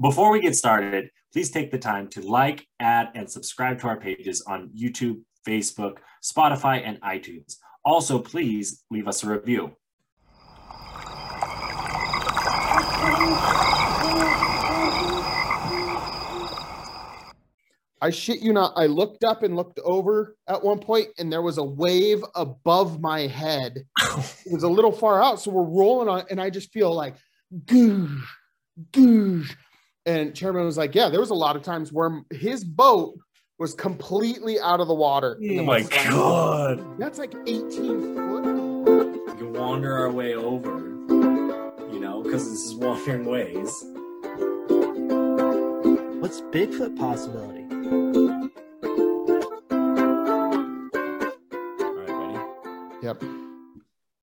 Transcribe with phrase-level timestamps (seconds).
[0.00, 4.00] Before we get started, please take the time to like, add, and subscribe to our
[4.00, 7.56] pages on YouTube, Facebook, Spotify, and iTunes.
[7.84, 9.76] Also, please leave us a review.
[18.00, 18.72] I shit you not.
[18.76, 23.02] I looked up and looked over at one point, and there was a wave above
[23.02, 23.84] my head.
[24.00, 27.16] it was a little far out, so we're rolling on, and I just feel like
[27.66, 28.22] goosh,
[28.92, 29.54] goosh.
[30.06, 33.18] And chairman was like, "Yeah, there was a lot of times where his boat
[33.58, 38.44] was completely out of the water." Oh my god, that's like 18 foot.
[39.26, 40.78] We can wander our way over,
[41.92, 43.84] you know, because this is wandering ways.
[46.20, 47.64] What's Bigfoot possibility?
[51.80, 52.38] All right, ready?
[53.02, 53.22] Yep.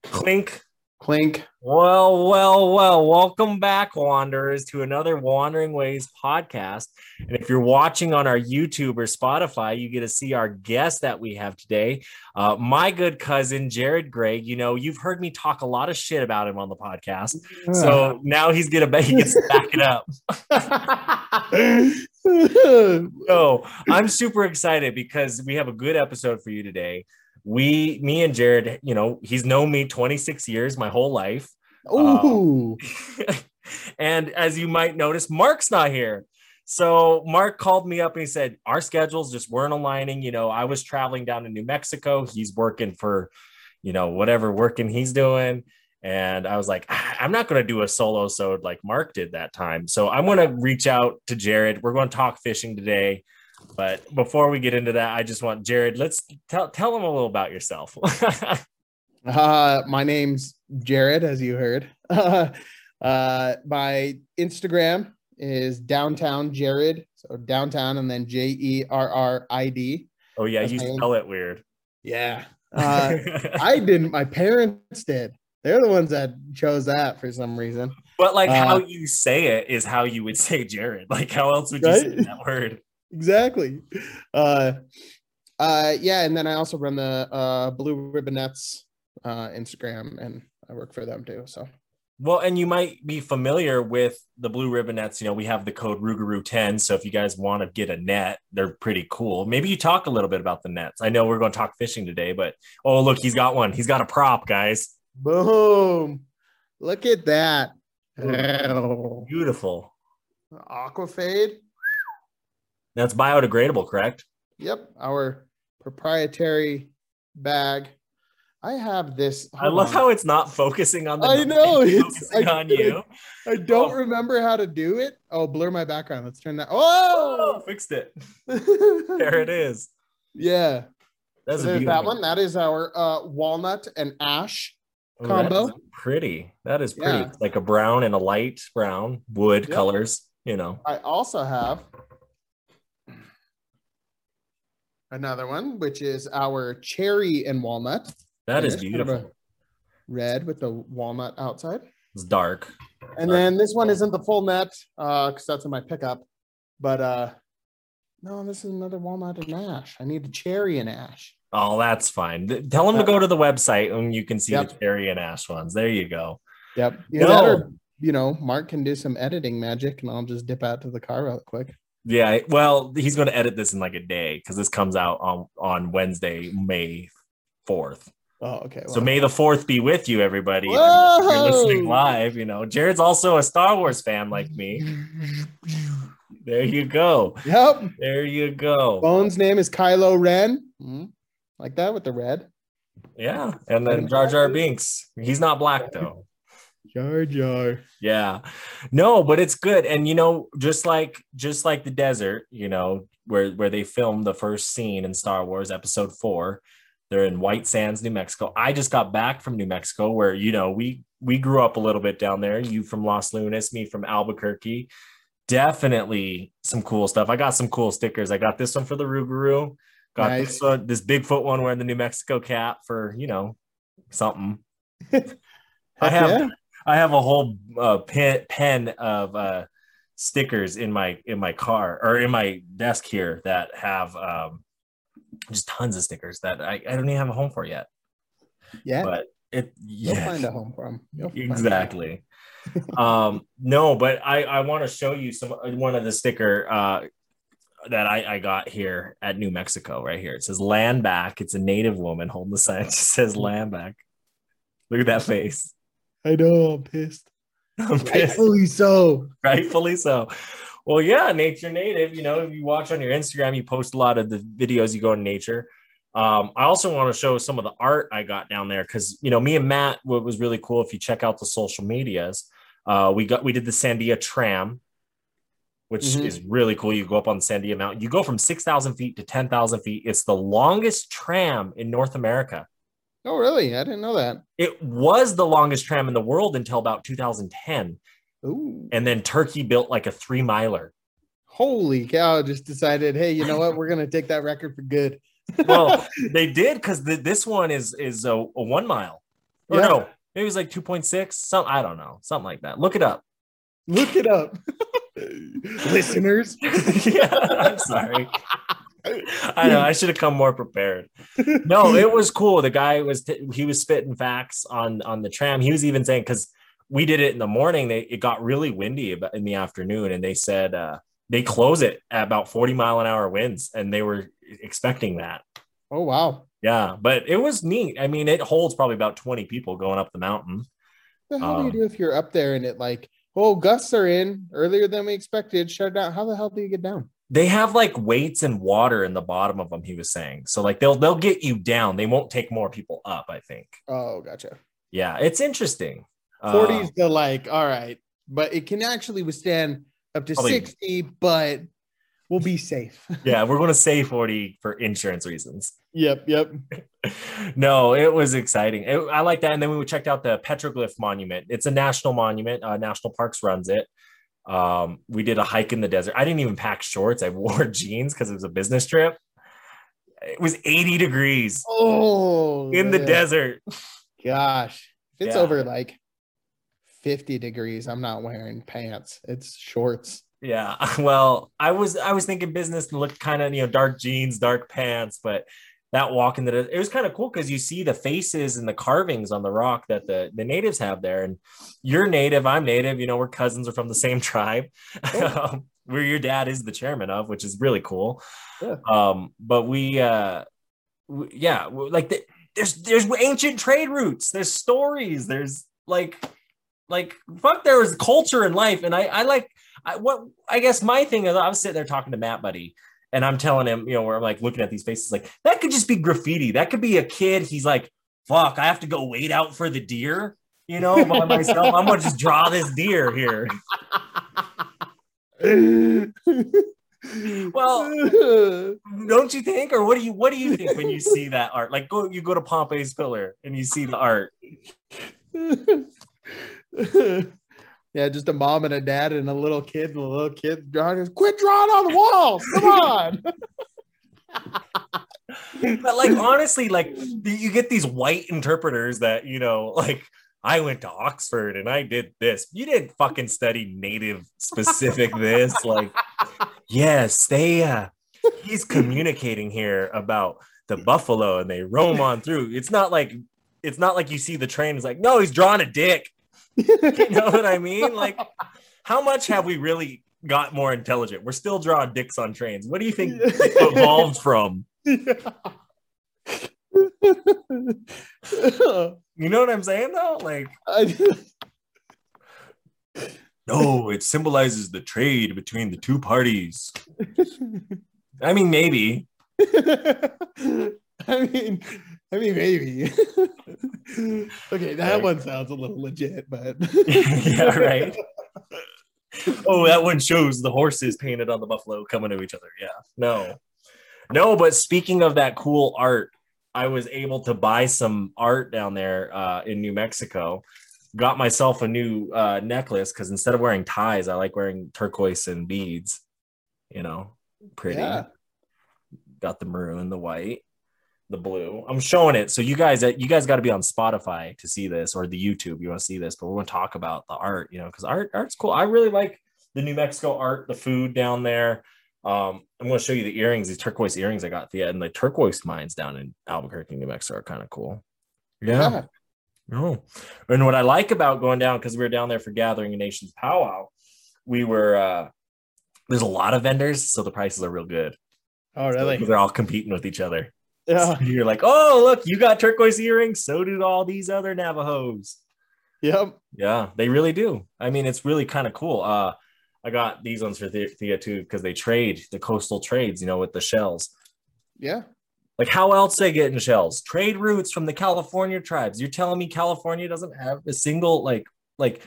[0.03, 0.61] Clink.
[0.99, 1.45] Clink.
[1.61, 6.87] Well, well, well, welcome back, Wanderers, to another Wandering Ways podcast.
[7.19, 11.01] And if you're watching on our YouTube or Spotify, you get to see our guest
[11.01, 12.01] that we have today,
[12.35, 14.47] uh, my good cousin, Jared Gregg.
[14.47, 17.37] You know, you've heard me talk a lot of shit about him on the podcast.
[17.73, 20.09] So now he's going to he gets to back it up.
[23.27, 27.05] so I'm super excited because we have a good episode for you today.
[27.47, 31.49] We, me and Jared, you know, he's known me 26 years, my whole life.
[31.89, 32.77] Ooh.
[32.77, 33.35] Um,
[33.99, 36.25] and as you might notice, Mark's not here.
[36.65, 40.21] So Mark called me up and he said, Our schedules just weren't aligning.
[40.21, 42.25] You know, I was traveling down to New Mexico.
[42.25, 43.29] He's working for,
[43.81, 45.63] you know, whatever working he's doing.
[46.03, 49.13] And I was like, "Ah, I'm not going to do a solo sode like Mark
[49.13, 49.87] did that time.
[49.87, 51.81] So I'm going to reach out to Jared.
[51.81, 53.23] We're going to talk fishing today.
[53.75, 57.09] But before we get into that, I just want Jared, let's tell, tell him a
[57.11, 57.97] little about yourself.
[59.25, 61.89] Uh, my name's Jared, as you heard.
[62.99, 67.05] Uh, my Instagram is downtown Jared.
[67.13, 70.07] So downtown and then J E R R I D.
[70.39, 71.63] oh, yeah, That's you spell it weird.
[72.01, 72.45] Yeah.
[72.73, 73.17] Uh,
[73.61, 74.09] I didn't.
[74.11, 75.35] My parents did.
[75.63, 77.93] They're the ones that chose that for some reason.
[78.17, 81.07] But like how Uh, you say it is how you would say Jared.
[81.11, 82.81] Like how else would you say that word?
[83.11, 83.81] Exactly.
[84.33, 84.73] Uh,
[85.59, 86.23] uh, yeah.
[86.23, 88.85] And then I also run the uh, Blue Ribbon Nets
[89.23, 91.43] uh, Instagram, and I work for them too.
[91.45, 91.67] So
[92.19, 95.21] Well, and you might be familiar with the blue ribbon nets.
[95.21, 96.79] You know, we have the code Rougarou10.
[96.79, 99.45] So if you guys want to get a net, they're pretty cool.
[99.45, 101.01] Maybe you talk a little bit about the nets.
[101.01, 103.71] I know we're going to talk fishing today, but oh, look, he's got one.
[103.71, 104.95] He's got a prop, guys.
[105.15, 106.21] boom!
[106.79, 107.71] Look at that.
[109.27, 109.93] Beautiful.
[110.53, 111.57] Aquafade.
[112.97, 114.25] That's biodegradable, correct?
[114.57, 115.45] Yep, our
[115.81, 116.89] proprietary
[117.35, 117.89] bag.
[118.63, 119.47] I have this.
[119.53, 119.93] I love on.
[119.93, 123.03] how it's not focusing on the I know, it's I- on you.
[123.45, 123.95] I don't Oh.
[123.97, 125.13] remember how to do it.
[125.29, 126.25] Oh, blur my background.
[126.25, 126.69] Let's turn that.
[126.71, 128.13] Oh, Oh, fixed it.
[128.47, 129.89] There it is.
[130.33, 130.85] yeah.
[131.45, 132.19] That's So a that one.
[132.21, 134.75] That is our uh, walnut and ash.
[135.19, 135.79] Oh, that combo.
[135.93, 136.51] pretty.
[136.65, 137.19] That is pretty.
[137.19, 137.31] Yeah.
[137.39, 139.75] Like a brown and a light brown wood Yep.
[139.75, 140.79] colors, you know.
[140.85, 141.83] I also have
[145.11, 148.13] another one, which is our cherry and walnut.
[148.47, 149.31] That is It's kind of beautiful.
[150.07, 151.81] Red with the walnut outside.
[152.15, 152.73] It's dark.
[153.17, 153.37] And Right.
[153.37, 156.23] then this one isn't the full net uh because that's in my pickup.
[156.79, 157.33] But uh
[158.23, 159.95] no, this is another walnut and ash.
[159.99, 161.35] I need a cherry and ash.
[161.53, 162.47] Oh, that's fine.
[162.69, 165.19] Tell them to Uh, go to the website and you can see the cherry and
[165.19, 165.73] ash ones.
[165.73, 166.39] There you go.
[166.75, 166.99] Yep.
[167.11, 167.45] That No.
[167.45, 170.89] or, you know, Mark can do some editing magic and I'll just dip out to
[170.89, 171.73] the car real quick.
[172.07, 172.39] Yeah.
[172.47, 175.47] Well, he's going to edit this in like a day because this comes out on
[175.59, 177.09] on Wednesday, May
[177.65, 178.11] fourth.
[178.39, 178.83] Oh, okay.
[178.87, 180.67] So may the fourth be with you, everybody.
[180.67, 184.83] If you're listening live, you know, Jared's also a Star Wars fan like me.
[186.45, 187.35] There you go.
[187.45, 187.83] Yep.
[187.99, 189.01] There you go.
[189.01, 190.63] Bones' name is Kylo Ren.
[190.81, 191.09] Mhm.
[191.59, 192.47] Like that with the red.
[193.17, 193.55] Yeah.
[193.67, 195.11] And then Jar Jar Binks.
[195.19, 196.25] He's not black though.
[196.97, 197.79] Jar Jar.
[198.01, 198.39] Yeah.
[198.91, 199.85] No, but it's good.
[199.85, 204.25] And you know, just like just like the desert, you know, where where they filmed
[204.25, 206.61] the first scene in Star Wars episode 4,
[207.09, 208.51] they're in White Sands, New Mexico.
[208.55, 211.79] I just got back from New Mexico where, you know, we we grew up a
[211.79, 212.59] little bit down there.
[212.59, 214.89] You from Los Lunas, me from Albuquerque.
[215.47, 217.29] Definitely some cool stuff.
[217.29, 218.31] I got some cool stickers.
[218.31, 219.75] I got this one for the Rougarou.
[220.15, 220.47] Got Nice.
[220.47, 223.55] this one, this Bigfoot one wearing the New Mexico cap for, you know,
[224.09, 224.59] something.
[225.13, 226.47] I have yeah.
[226.87, 229.65] I have a whole uh, pen pen of uh,
[230.15, 234.63] stickers in my in my car or in my desk here that have um,
[235.51, 237.87] just tons of stickers that I, I don't even have a home for yet.
[238.85, 239.03] Yeah.
[239.03, 241.01] But It You'll yeah, find a home for them.
[241.13, 241.51] You'll find a home.
[241.51, 242.23] exactly.
[242.97, 247.01] um, no, but I I want to show you some one of the sticker uh
[247.89, 250.35] that I, I got here at New Mexico right here.
[250.35, 251.41] It says land back.
[251.41, 252.81] It's a native woman holding the sign.
[252.81, 253.95] It just says land back.
[254.89, 255.73] Look at that face.
[256.27, 256.71] I know.
[256.73, 257.29] I'm pissed.
[257.79, 258.13] I'm pissed.
[258.37, 259.29] Rightfully so.
[259.43, 260.27] rightfully so.
[260.85, 262.15] Well, yeah, nature native.
[262.15, 264.93] You know, if you watch on your Instagram, you post a lot of the videos
[264.93, 265.67] you go in nature.
[266.15, 269.19] Um, I also want to show some of the art I got down there because
[269.21, 269.99] you know, me and Matt.
[270.03, 272.49] What was really cool if you check out the social medias,
[272.85, 274.81] uh, we got we did the Sandia Tram,
[275.89, 276.25] which Mhm.
[276.25, 276.93] is really cool.
[276.93, 278.01] You go up on the Sandia Mountain.
[278.01, 280.03] You go from six thousand feet to ten thousand feet.
[280.05, 282.67] It's the longest tram in North America.
[283.27, 283.75] Oh, really?
[283.75, 284.43] I didn't know that.
[284.57, 287.99] It was the longest tram in the world until about 2010,
[288.45, 288.87] Ooh.
[288.91, 290.93] and then Turkey built like a three miler.
[291.45, 292.41] Holy cow.
[292.41, 293.75] Just decided, hey, you know what?
[293.75, 295.19] We're going to take that record for good.
[295.65, 299.23] well they did because this one is is a, a one mile
[299.69, 299.87] or Yeah.
[299.87, 299.99] no
[300.35, 303.23] maybe it was like 2.6 some i don't know something like that look it up
[303.87, 304.57] Look it up.
[305.93, 306.57] Listeners.
[307.05, 308.27] yeah i'm sorry
[309.55, 311.09] i know i should have come more prepared
[311.65, 315.29] no it was cool the guy was t- he was spitting facts on on the
[315.29, 316.49] tram he was even saying because
[316.89, 320.23] we did it in the morning they it got really windy in the afternoon and
[320.23, 320.99] they said uh
[321.29, 324.29] they close it at about 40 mile an hour winds and they were
[324.61, 325.41] expecting that
[325.89, 326.47] Oh, wow.
[326.61, 327.97] Yeah, but it was neat.
[327.97, 330.65] I mean, it holds probably about 20 people going up the mountain.
[331.29, 333.55] What the hell do Um, you do if you're up there and it like, oh,
[333.55, 335.71] gusts are in earlier than we expected?
[335.71, 336.11] Shut down.
[336.11, 337.09] How the hell do you get down?
[337.29, 340.43] They have like weights and water in the bottom of them, he was saying.
[340.47, 341.97] So like they'll they'll get you down.
[341.97, 343.67] They won't take more people up, I think.
[343.87, 344.57] Oh, gotcha.
[344.91, 346.05] Yeah, it's interesting.
[346.41, 347.97] Uh, 40 is the like, all right,
[348.29, 349.83] but it can actually withstand
[350.15, 351.61] up to Probably- 60, but
[352.29, 353.05] we'll be safe.
[353.25, 355.73] yeah, we're going to say 40 for insurance reasons.
[355.93, 356.51] yep, yep.
[357.55, 358.83] no, it was exciting.
[358.83, 359.51] It- I like that.
[359.51, 361.47] And then we checked out the Petroglyph Monument.
[361.49, 362.63] It's a national monument.
[362.63, 363.87] Uh, National Parks runs it.
[364.47, 366.13] Um, we did a hike in the desert.
[366.17, 367.21] I didn't even pack shorts.
[367.21, 369.17] I wore jeans because it was a business trip.
[370.21, 373.05] It was 80 degrees Oh, in the yeah.
[373.05, 373.61] desert.
[374.23, 375.41] Gosh, if it's Yeah.
[375.41, 375.99] over like
[377.03, 379.19] 50 degrees, I'm not wearing pants.
[379.27, 380.23] It's shorts.
[380.41, 380.75] Yeah.
[380.99, 384.39] Well, I was I was thinking business and look kind of you know dark jeans,
[384.39, 385.45] dark pants, but
[385.97, 388.69] that walk in the it was kind of cool because you see the faces and
[388.69, 391.37] the carvings on the rock that the the natives have there, and
[391.81, 392.99] you're native, I'm native.
[392.99, 394.65] You know, we're cousins, are from the same tribe.
[395.03, 395.63] Oh.
[395.87, 398.21] where your dad is the chairman of, which is really cool.
[398.61, 398.75] Yeah.
[398.89, 400.43] Um, but we, uh,
[401.07, 402.23] we, yeah, like the,
[402.55, 406.21] there's there's ancient trade routes, there's stories, there's like
[406.89, 409.49] like fuck, there was culture in life, and I I like
[409.85, 412.75] I what I guess my thing is I was sitting there talking to Matt Buddy.
[413.17, 415.59] And I'm telling him, you know, where I'm like looking at these faces, like that
[415.59, 416.51] could just be graffiti.
[416.51, 417.41] That could be a kid.
[417.41, 417.91] He's like,
[418.27, 420.37] fuck, I have to go wait out for the deer,
[420.67, 421.73] you know, by myself.
[421.73, 423.47] I'm gonna just draw this deer here.
[427.53, 427.89] Well,
[429.07, 431.51] don't you think or what do you what do you think when you see that
[431.53, 434.33] art like go you go to pompey's pillar and you see the art
[437.97, 440.71] yeah, just a mom and a dad and a little kid, and a little kid
[440.71, 441.07] drawing.
[441.07, 442.45] Quit drawing on the walls.
[442.53, 443.23] Come on.
[445.81, 450.03] but like honestly like you get these white interpreters that you know like
[450.43, 455.65] i went to oxford and i did this you didn't fucking study native specific this
[455.65, 455.91] like
[456.69, 457.87] yes they uh
[458.43, 460.37] he's communicating here about
[460.67, 463.13] the buffalo and they roam on through it's not like
[463.63, 466.11] it's not like you see the train is like no he's drawing a dick
[466.57, 467.93] you know what I mean?
[467.97, 468.19] Like,
[468.83, 471.23] how much have we really got more intelligent?
[471.23, 472.67] We're still drawing dicks on trains.
[472.67, 474.65] What do you think it evolved from?
[474.85, 475.05] You
[479.29, 480.19] know what I'm saying though?
[480.21, 480.47] Like,
[483.47, 486.71] no, it symbolizes the trade between the two parties.
[488.21, 489.07] I mean, maybe.
[491.07, 491.61] I mean,
[492.11, 492.83] I mean, maybe.
[494.51, 496.55] okay, that Like- one sounds a little legit, but
[496.87, 497.95] yeah, right.
[499.45, 502.47] Oh, that one shows the horses painted on the buffalo coming to each other.
[502.61, 503.35] Yeah, no,
[504.11, 504.35] no.
[504.35, 506.11] But speaking of that cool art,
[506.53, 510.43] I was able to buy some art down there uh, in New Mexico.
[510.95, 515.27] Got myself a new uh, necklace because instead of wearing ties, I like wearing turquoise
[515.27, 515.99] and beads.
[516.69, 517.15] You know,
[517.55, 517.79] pretty.
[517.79, 518.05] Yeah.
[519.19, 520.41] Got the maroon, the white,
[521.09, 521.65] the blue.
[521.69, 524.67] I'm showing it, so you guys, you guys got to be on Spotify to see
[524.67, 525.61] this or the YouTube.
[525.61, 527.49] You want to see this, but we're going to talk about the art.
[527.51, 528.51] You know, because art, art's cool.
[528.51, 529.19] I really like
[529.55, 531.63] the New Mexico art, the food down there.
[532.03, 534.49] Um, I'm going to show you the earrings, these turquoise earrings I got.
[534.53, 537.83] Yeah, and the turquoise mines down in Albuquerque, New Mexico are kind of cool.
[538.41, 538.69] Yeah.
[538.69, 538.81] Yeah.
[539.49, 539.83] No.
[540.27, 542.77] And what I like about going down, because we were down there for Gathering a
[542.77, 543.69] Nations powwow,
[544.25, 545.09] we were uh
[545.89, 547.95] there's a lot of vendors, so the prices are real good.
[548.55, 548.97] Oh, really?
[548.97, 550.33] They're all competing with each other.
[550.67, 550.95] Yeah.
[550.99, 555.17] So you're like, oh look, you got turquoise earrings, so do all these other Navajos.
[555.81, 556.17] Yep.
[556.35, 557.47] Yeah, they really do.
[557.59, 558.81] I mean, it's really kind of cool.
[558.81, 559.13] Uh
[559.63, 563.07] I got these ones for Thea, Thea too because they trade the coastal trades, you
[563.07, 563.89] know, with the shells.
[564.59, 564.83] Yeah.
[565.37, 566.81] Like how else they get in shells?
[566.81, 568.79] Trade routes from the California tribes.
[568.79, 571.25] You're telling me California doesn't have a single like
[571.57, 571.81] like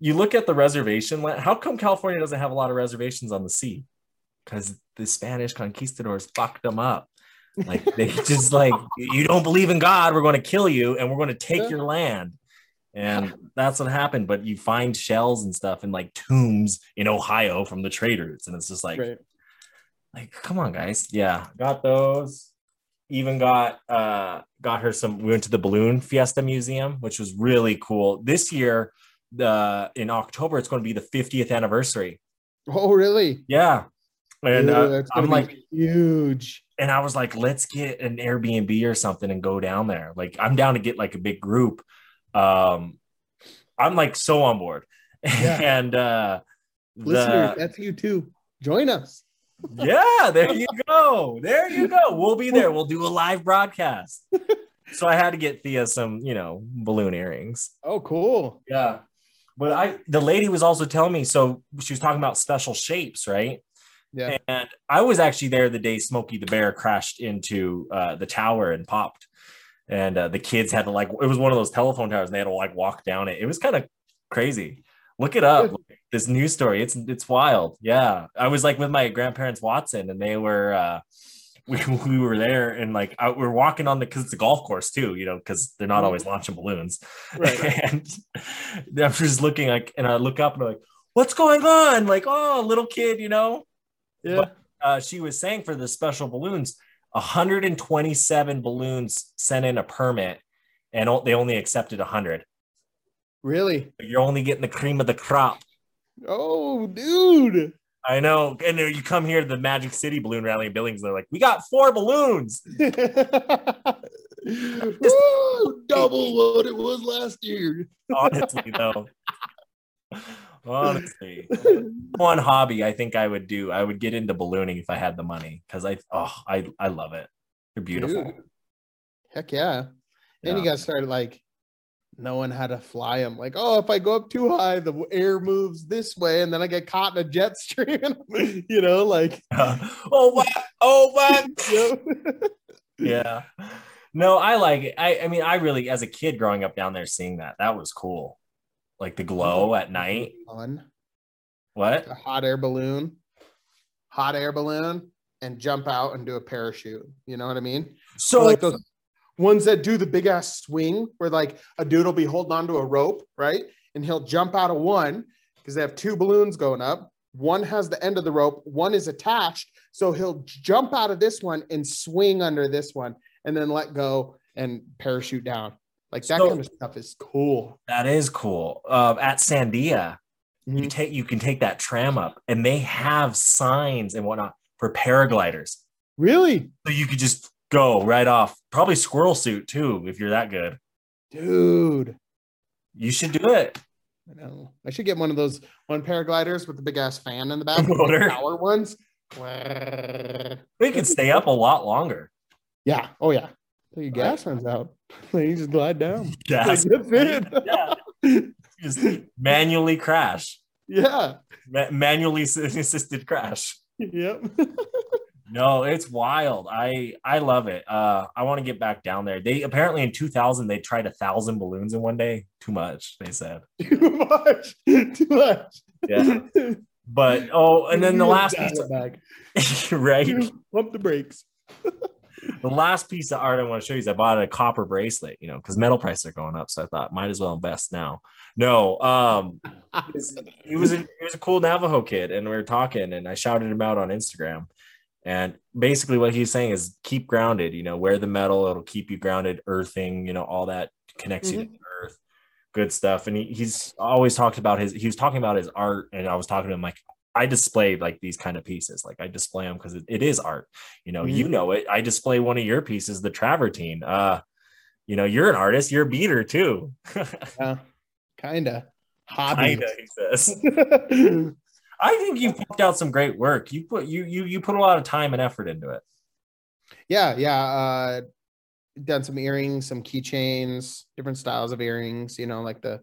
[0.00, 1.22] you look at the reservation.
[1.22, 3.84] How come California doesn't have a lot of reservations on the sea?
[4.44, 7.08] Because the Spanish conquistadors fucked them up.
[7.66, 11.10] Like they just like you don't believe in God, we're going to kill you and
[11.10, 12.34] we're going to take your land.
[12.94, 14.26] And that's what happened.
[14.26, 18.56] But you find shells and stuff in like tombs in Ohio from the traders, and
[18.56, 19.18] it's just like Right.
[20.14, 22.50] like come on guys yeah got those
[23.10, 27.34] even got uh got her some we went to the balloon fiesta museum which was
[27.34, 28.92] really cool this year
[29.32, 32.20] the in october it's going to be the 50th anniversary
[32.70, 33.44] Oh, really?
[33.48, 33.84] yeah
[34.42, 36.64] and Ooh, uh, i'm like huge.
[36.78, 40.36] and i was like let's get an airbnb or something and go down there like
[40.38, 41.82] i'm down to get like a big group
[42.34, 42.98] um
[43.78, 44.84] i'm like so on board
[45.24, 45.60] Yeah.
[45.78, 46.40] and uh
[47.00, 48.28] Listeners, the, that's you too.
[48.60, 49.22] Join us.
[49.76, 51.38] yeah, there you go.
[51.40, 52.00] There you go.
[52.10, 52.72] We'll be there.
[52.72, 54.24] We'll do a live broadcast.
[54.92, 57.70] So I had to get Thea some, you know, balloon earrings.
[57.84, 58.62] Oh, cool.
[58.66, 59.00] Yeah.
[59.56, 63.28] But I the lady was also telling me, so she was talking about special shapes,
[63.28, 63.60] right?
[64.12, 64.38] Yeah.
[64.46, 68.72] And I was actually there the day Smokey the Bear crashed into uh, the tower
[68.72, 69.26] and popped.
[69.88, 72.34] And uh, the kids had to like it was one of those telephone towers and
[72.34, 73.38] they had to like walk down it.
[73.40, 73.86] It was kind of
[74.30, 74.84] crazy.
[75.18, 75.74] Look it up.
[76.12, 76.82] This news story.
[76.82, 77.78] It's it's wild.
[77.80, 78.26] Yeah.
[78.36, 81.00] I was like with my grandparents Watson and they were uh
[81.68, 84.38] we, we were there and like I, we are walking on the because it's a
[84.38, 86.98] golf course too, you know, because they're not always launching balloons.
[87.36, 87.82] Right, right.
[87.84, 90.80] and I'm just looking like, and I look up and I'm like,
[91.12, 92.06] what's going on?
[92.06, 93.64] Like, oh, little kid, you know.
[94.36, 94.44] Yeah.
[94.82, 96.76] Uh, she was saying for the special balloons,
[97.12, 100.38] 127 balloons sent in a permit,
[100.92, 102.44] and they only accepted 100.
[103.42, 103.92] Really?
[104.00, 105.60] You're only getting the cream of the crop.
[106.26, 107.72] Oh, dude.
[108.04, 108.56] I know.
[108.64, 111.38] And you come here to the Magic City balloon rally in Billings, they're like, we
[111.38, 112.62] got four balloons.
[112.78, 112.88] Woo,
[115.86, 117.88] double what it was last year.
[118.14, 119.06] Honestly, though.
[120.74, 121.48] Honestly.
[122.16, 125.16] One hobby I think I would do, I would get into ballooning if I had
[125.16, 127.28] the money because I, oh, I, I love it.
[127.74, 128.24] They're beautiful.
[128.24, 128.34] Dude.
[129.32, 129.86] Heck yeah.
[130.42, 130.72] And you Yeah.
[130.72, 131.40] got started like
[132.16, 133.38] knowing how to fly them.
[133.38, 136.60] Like, oh, if I go up too high, the air moves this way, and then
[136.62, 138.00] I get caught in a jet stream.
[138.68, 140.48] you know, like, oh, what?
[140.80, 141.46] Oh, what?
[142.98, 143.42] yeah.
[144.14, 144.94] No, I like it.
[144.98, 147.76] I, I mean, I really, as a kid growing up down there, seeing that, that
[147.76, 148.38] was cool.
[149.00, 150.32] Like the glow at night.
[150.46, 150.84] Fun.
[151.74, 152.08] What?
[152.08, 153.16] A hot air balloon,
[154.08, 157.08] hot air balloon, and jump out and do a parachute.
[157.26, 157.94] You know what I mean?
[158.16, 158.82] So, Or like those
[159.36, 162.76] ones that do the big ass swing where like a dude will be holding onto
[162.76, 163.62] a rope, right?
[163.94, 165.24] And he'll jump out of one
[165.56, 167.12] because they have two balloons going up.
[167.32, 169.70] One has the end of the rope, one is attached.
[169.92, 173.14] So he'll jump out of this one and swing under this one
[173.44, 175.74] and then let go and parachute down.
[176.10, 177.80] Like that So- kind of stuff is cool.
[177.88, 178.80] that is cool.
[178.88, 180.18] Uh, at Sandia,
[180.66, 180.90] you Mhm.
[180.90, 185.76] take you can take that tram up, and they have signs and whatnot for paragliders.
[186.16, 186.70] Really?
[186.86, 188.58] So you could just go right off.
[188.70, 190.78] Probably squirrel suit too, if you're that good.
[191.30, 192.16] Dude.
[192.94, 193.78] You should do it.
[194.30, 194.72] I know.
[194.84, 197.64] I should get one of those one paragliders with the big ass fan in the
[197.64, 197.86] back.
[197.86, 198.28] the Motor.
[198.30, 198.96] Power ones.
[200.80, 202.30] We could stay up a lot longer.
[202.84, 203.08] Yeah.
[203.20, 203.48] Oh yeah.
[203.94, 204.92] Till your gas runs out.
[205.32, 206.32] Then you just glide down.
[206.44, 206.86] Gas.
[206.86, 207.66] Like, that's
[208.22, 208.40] yeah.
[208.80, 209.00] Just
[209.38, 210.60] manually crash.
[210.86, 211.34] Yeah.
[211.68, 213.78] Ma- manually assisted crash.
[213.98, 214.44] Yep.
[215.50, 216.68] No, it's wild.
[216.70, 217.84] I I love it.
[217.88, 219.40] Uh, I want to get back down there.
[219.40, 222.46] They apparently in 2000 they tried a thousand balloons in one day.
[222.60, 223.62] Too much, they said.
[223.80, 224.74] Too much.
[224.86, 225.80] Too much.
[226.06, 226.40] Yeah.
[227.06, 228.78] But oh, and then the last piece,
[229.90, 230.28] right?
[230.72, 231.44] Pump the brakes.
[232.60, 234.84] The last piece of art I want to show you is I bought a copper
[234.84, 235.36] bracelet.
[235.40, 237.92] You know, because metal prices are going up, so I thought might as well invest
[237.92, 238.20] now.
[238.56, 239.60] No, um,
[240.64, 243.34] he was a, he was a cool Navajo kid, and we were talking, and I
[243.34, 244.66] shouted him out on Instagram.
[245.24, 247.74] And basically, what he's saying is keep grounded.
[247.74, 249.60] You know, wear the metal; it'll keep you grounded.
[249.66, 252.18] Earthing, you know, all that connects you to the earth.
[252.72, 253.26] Good stuff.
[253.26, 254.92] And he, he's always talked about his.
[254.92, 256.96] He was talking about his art, and I was talking to him like,
[257.38, 259.04] I display like these kind of pieces.
[259.04, 260.68] Like I display them because it, it is art.
[261.04, 261.50] You know, you Mhm.
[261.50, 261.86] know it.
[261.88, 264.02] I display one of your pieces, the travertine.
[264.02, 264.40] Uh,
[265.06, 266.92] you know, you're an artist, you're a beader too.
[267.60, 267.78] Yeah,
[268.38, 268.86] kinda.
[269.26, 269.76] Hobby.
[269.76, 270.60] Kinda, says.
[272.00, 273.72] I think you've put out some great work.
[273.72, 276.02] You put you you you put a lot of time and effort into it.
[277.08, 277.60] yeah, yeah.
[277.64, 278.20] Uh,
[279.04, 282.38] done some earrings, some keychains, different styles of earrings.
[282.38, 283.00] You know, like the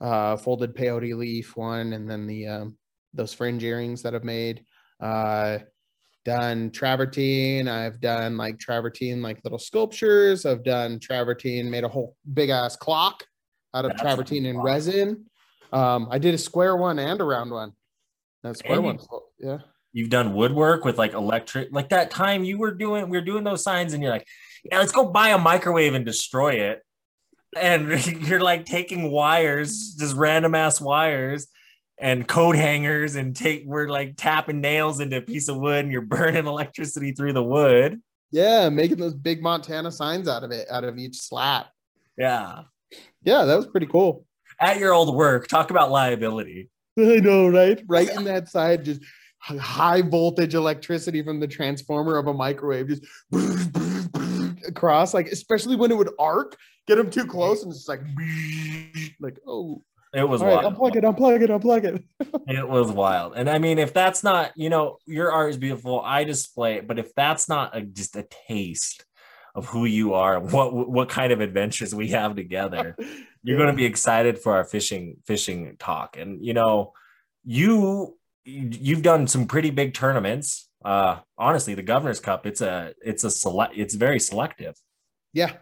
[0.00, 2.77] uh, folded peyote leaf one, and then the um,
[3.14, 4.64] those fringe earrings that I've made.
[5.00, 5.58] Uh,
[6.24, 7.68] done travertine.
[7.68, 10.44] I've done like travertine, like little sculptures.
[10.44, 13.24] I've done travertine, made a whole big ass clock
[13.74, 15.24] out of That's travertine and resin.
[15.72, 17.72] Um, I did a square one and a round one.
[18.42, 18.98] That square And one,
[19.38, 19.58] yeah.
[19.92, 23.42] You've done woodwork with like electric, like that time you were doing, we were doing
[23.42, 24.26] those signs, and you're like,
[24.64, 26.82] yeah, let's go buy a microwave and destroy it.
[27.58, 31.48] And you're like taking wires, just random ass wires
[32.00, 35.92] and coat hangers, and take we're like tapping nails into a piece of wood, and
[35.92, 38.00] you're burning electricity through the wood.
[38.30, 41.68] Yeah, making those big Montana signs out of it, out of each slat.
[42.16, 42.62] Yeah.
[43.22, 44.24] Yeah, that was pretty cool.
[44.60, 46.70] At your old work, talk about liability.
[46.98, 47.80] I know, right?
[47.86, 49.02] Right in that side, just
[49.40, 53.04] high voltage electricity from the transformer of a microwave, just
[54.66, 58.00] across, like especially when it would arc, get them too close, and it's just like,
[59.20, 59.82] like oh,
[60.14, 60.76] It was all right, wild.
[60.76, 62.04] unplug it, unplug it, unplug it.
[62.48, 63.34] It was wild.
[63.36, 66.86] And I mean, if that's not, you know, your art is beautiful, I display it,
[66.88, 69.04] but if that's not a, just a taste
[69.54, 72.96] of who you are, what what kind of adventures we have together,
[73.42, 76.16] you're going to be excited for our fishing fishing talk.
[76.16, 76.92] And you know,
[77.44, 80.70] you you've done some pretty big tournaments.
[80.84, 84.74] Uh honestly, the Governor's Cup, it's a it's a select it's very selective.
[85.34, 85.52] Yeah.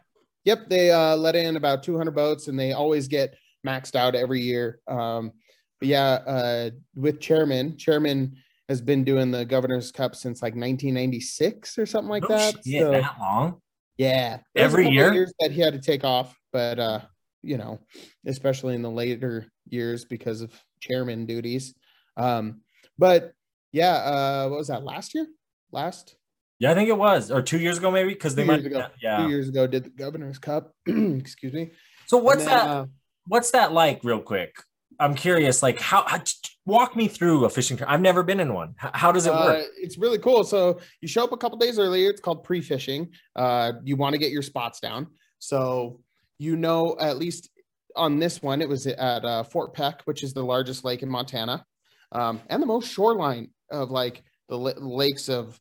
[0.44, 0.68] Yep.
[0.68, 3.34] They uh, let in about 200 boats and they always get
[3.64, 4.80] maxed out every year.
[4.88, 5.32] Um,
[5.80, 8.36] but yeah, uh, with chairman, chairman
[8.68, 12.54] has been doing the governor's cup since like 1996 or something like No that.
[12.64, 13.60] shit, So, that long.
[13.96, 14.38] yeah.
[14.54, 15.12] Every year?
[15.12, 17.00] years that he had to take off, but uh,
[17.42, 17.78] you know,
[18.26, 21.74] especially in the later years because of chairman duties.
[22.16, 22.62] Um,
[22.98, 23.32] but
[23.72, 25.26] yeah, uh, what was that last year?
[25.70, 26.16] Last
[26.58, 28.86] Yeah, I think it was, or two years ago, maybe, because they Two might ago.
[29.02, 29.18] Yeah.
[29.18, 30.72] two years ago did the governor's cup.
[30.86, 31.70] Excuse me.
[32.06, 32.66] So what's then, that?
[32.66, 32.86] uh,
[33.26, 34.54] what's that like real quick
[35.00, 36.22] i'm curious like how, how
[36.64, 39.32] walk me through a fishing tour- i've never been in one how, how does it
[39.32, 40.42] work Uh, it's really cool.
[40.44, 42.10] So you show up a couple days earlier.
[42.10, 43.10] It's called pre-fishing.
[43.36, 45.06] Uh, you want to get your spots down.
[45.38, 46.00] So
[46.38, 47.50] you know at least
[47.94, 51.08] on this one, it was at uh, Fort Peck, which is the largest lake in
[51.08, 51.64] Montana,
[52.12, 55.58] um, and the most shoreline of like the la- lakes of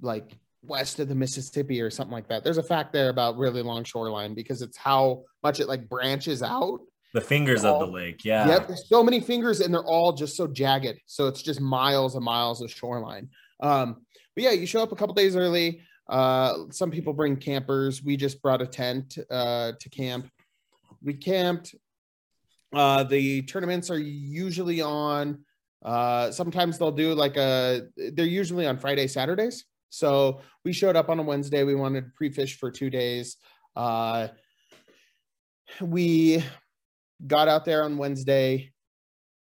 [0.00, 2.44] like west of the Mississippi or something like that.
[2.44, 6.42] There's a fact there about really long shoreline because it's how much it like branches
[6.42, 6.80] out
[7.14, 10.36] the fingers of the lake yeah Yep, there's so many fingers and they're all just
[10.36, 11.00] so jagged.
[11.06, 13.28] So it's just miles and miles of shoreline.
[13.60, 14.02] Um,
[14.34, 15.82] but yeah, you show up a couple days early.
[16.08, 18.02] Uh, some people bring campers.
[18.02, 20.28] We just brought a tent uh, to camp.
[21.02, 21.74] We camped.
[22.74, 25.44] Uh, the tournaments are usually on.
[25.84, 27.82] Uh, sometimes they'll do like a.
[27.96, 29.64] They're usually on Friday, Saturdays.
[29.90, 31.64] So we showed up on a Wednesday.
[31.64, 33.36] We wanted to pre-fish for two days.
[33.76, 34.28] Uh,
[35.80, 36.42] we
[37.26, 38.72] got out there on Wednesday,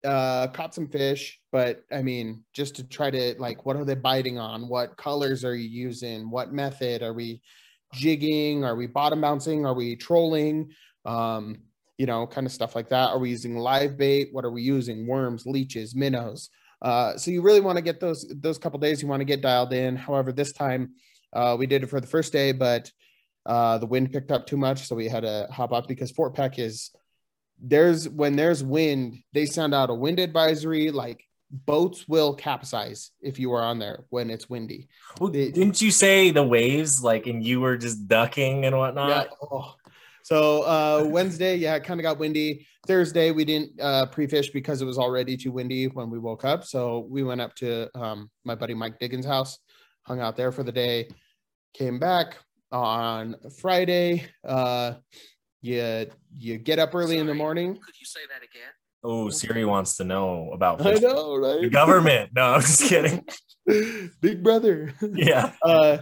[0.05, 3.95] uh, caught some fish, but I mean, just to try to like, what are they
[3.95, 4.69] biting on?
[4.69, 6.31] What colors are you using?
[6.31, 7.41] What method are we
[7.95, 8.65] jigging?
[8.65, 9.65] Are we bottom bouncing?
[9.65, 10.73] Are we trolling?
[11.05, 11.59] Um,
[11.97, 13.11] you know, kind of stuff like that.
[13.11, 14.29] Are we using live bait?
[14.33, 15.07] What are we using?
[15.07, 16.51] Worms, leeches, minnows.
[16.83, 19.01] Uh, so you really want to get those those couple days.
[19.01, 19.97] You want to get dialed in.
[19.97, 20.91] However, this time
[21.33, 22.91] uh, we did it for the first day, but
[23.47, 26.35] uh, the wind picked up too much, so we had to hop off because Fort
[26.35, 26.91] Peck is
[27.61, 30.91] there's when there's wind, they send out a wind advisory.
[30.91, 34.89] Like boats will capsize if you are on there when it's windy.
[35.21, 39.09] Well, they- didn't you say the waves like and you were just ducking and whatnot
[39.09, 39.25] Yeah.
[39.51, 39.75] Oh.
[40.25, 42.67] So uh, Wednesday, yeah, it kind of got windy.
[42.87, 46.65] Thursday, we didn't uh, pre-fish because it was already too windy when we woke up.
[46.65, 49.59] So we went up to um, my buddy Mike Diggins' house,
[50.03, 51.09] hung out there for the day,
[51.73, 52.37] came back
[52.73, 54.27] on Friday.
[54.47, 54.95] Uh,
[55.65, 56.07] you
[56.39, 57.75] you get up early in the morning.
[57.75, 58.73] Could you say that again?
[59.07, 61.09] oh siri wants to know about I fishing.
[61.11, 63.23] know, the government no i'm just kidding
[64.23, 64.95] Big brother.
[65.13, 65.99] yeah uh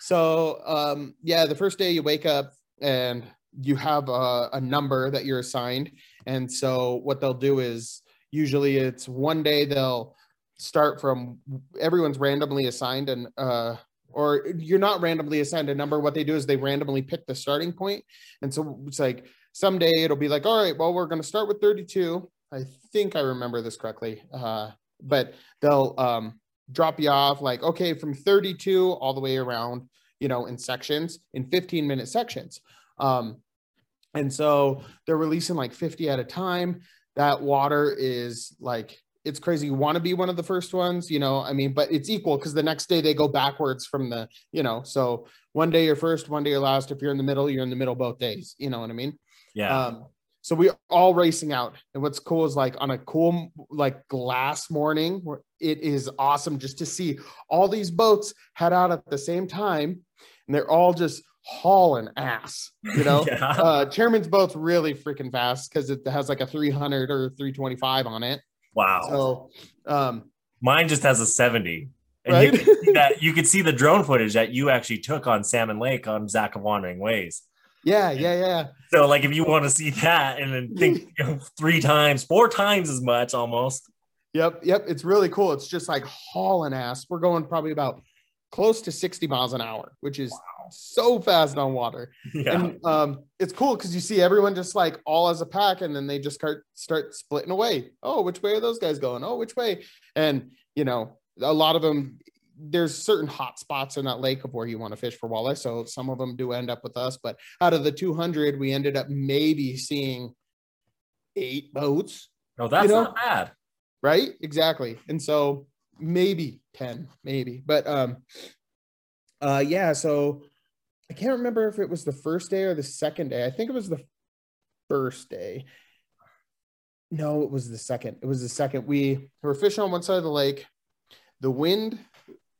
[0.00, 3.22] so um yeah the first day you wake up and
[3.60, 5.90] you have a, a number that you're assigned
[6.24, 8.00] and so what they'll do is
[8.30, 10.16] usually it's one day they'll
[10.58, 11.38] start from
[11.78, 13.76] everyone's randomly assigned and uh
[14.12, 17.34] or you're not randomly assigned a number what they do is they randomly pick the
[17.34, 18.04] starting point.
[18.42, 21.46] And so it's like someday it'll be like all right well we're going to start
[21.46, 24.22] with 32 i think i remember this correctly.
[24.32, 24.70] Uh
[25.02, 29.88] but they'll um drop you off like okay from 32 all the way around
[30.20, 32.60] you know in sections in 15 minute sections.
[32.98, 33.38] Um,
[34.14, 36.82] and so they're releasing like 50 at a time.
[37.16, 39.66] That water is like it's crazy.
[39.66, 41.42] You want to be one of the first ones, you know.
[41.42, 44.62] I mean, but it's equal because the next day they go backwards from the, you
[44.62, 44.82] know.
[44.82, 46.90] So one day you're first, one day you're last.
[46.90, 48.54] If you're in the middle, you're in the middle both days.
[48.58, 49.18] You know what I mean?
[49.54, 49.76] Yeah.
[49.76, 50.06] Um,
[50.40, 51.76] so we're all racing out.
[51.94, 56.58] And what's cool is like on a cool, like glass morning, where it is awesome
[56.58, 60.00] just to see all these boats head out at the same time.
[60.48, 63.24] And they're all just hauling ass, you know?
[63.26, 63.50] Yeah.
[63.50, 68.24] uh, Chairman's boat's really freaking fast because it has like a 300 or 325 on
[68.24, 68.40] it.
[68.74, 69.00] Wow.
[69.08, 69.50] So,
[69.86, 70.30] um,
[70.60, 71.88] Mine just has a 70.
[72.24, 72.52] And Right?
[72.52, 75.42] you could see that you could see the drone footage that you actually took on
[75.42, 77.42] Salmon Lake on Zach of Wandering Ways.
[77.84, 78.66] yeah, yeah, yeah.
[78.94, 82.22] So, like, if you want to see that and then think you know, three times,
[82.22, 83.90] four times as much almost.
[84.34, 84.84] Yep, yep.
[84.86, 85.52] It's really cool.
[85.52, 87.06] It's just like hauling ass.
[87.10, 88.00] We're going probably about
[88.52, 90.32] close to 60 miles an hour, which is
[90.72, 92.12] so fast on water.
[92.34, 92.54] Yeah.
[92.54, 95.94] And um, it's cool because you see everyone just like all as a pack, and
[95.94, 97.90] then they just start start splitting away.
[98.02, 99.22] Oh, which way are those guys going?
[99.24, 99.84] Oh, which way?
[100.16, 102.18] And you know, a lot of them.
[102.64, 105.56] There's certain hot spots in that lake of where you want to fish for walleye.
[105.58, 108.72] So some of them do end up with us, but out of the 200, we
[108.72, 110.32] ended up maybe seeing
[111.34, 113.50] eight boats Oh, that's you know- not bad.
[114.02, 115.66] right exactly and so
[115.98, 118.18] maybe 10 maybe but um
[119.40, 120.42] uh yeah so
[121.12, 123.44] i can't remember if it was the first day or the second day.
[123.44, 124.02] I think it was the
[124.88, 125.66] first day.
[127.10, 128.16] No it was the second.
[128.22, 128.86] It was the second.
[128.86, 130.64] We were fishing on one side of the lake.
[131.40, 131.98] The wind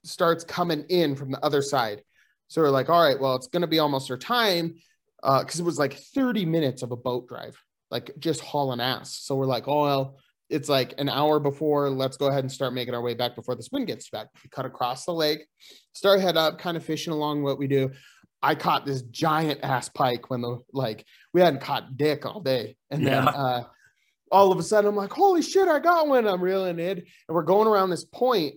[0.04, 2.02] starts coming in from the other side.
[2.48, 4.74] So we're like all right well it's going to be almost our time
[5.22, 7.56] uh because it was like 30 minutes of a boat drive
[7.90, 9.16] like just hauling ass.
[9.16, 10.18] So we're like oh well
[10.50, 11.88] it's like an hour before.
[11.88, 14.26] Let's go ahead and start making our way back before this wind gets back.
[14.44, 15.46] We cut across the lake,
[15.94, 17.92] start head up, kind of fishing along what we do.
[18.42, 22.76] I caught this giant ass pike when the like we hadn't caught dick all day,
[22.90, 23.64] and then uh,
[24.30, 26.26] all of a sudden I'm like, holy shit, I got one!
[26.26, 28.56] I'm reeling it, and we're going around this point,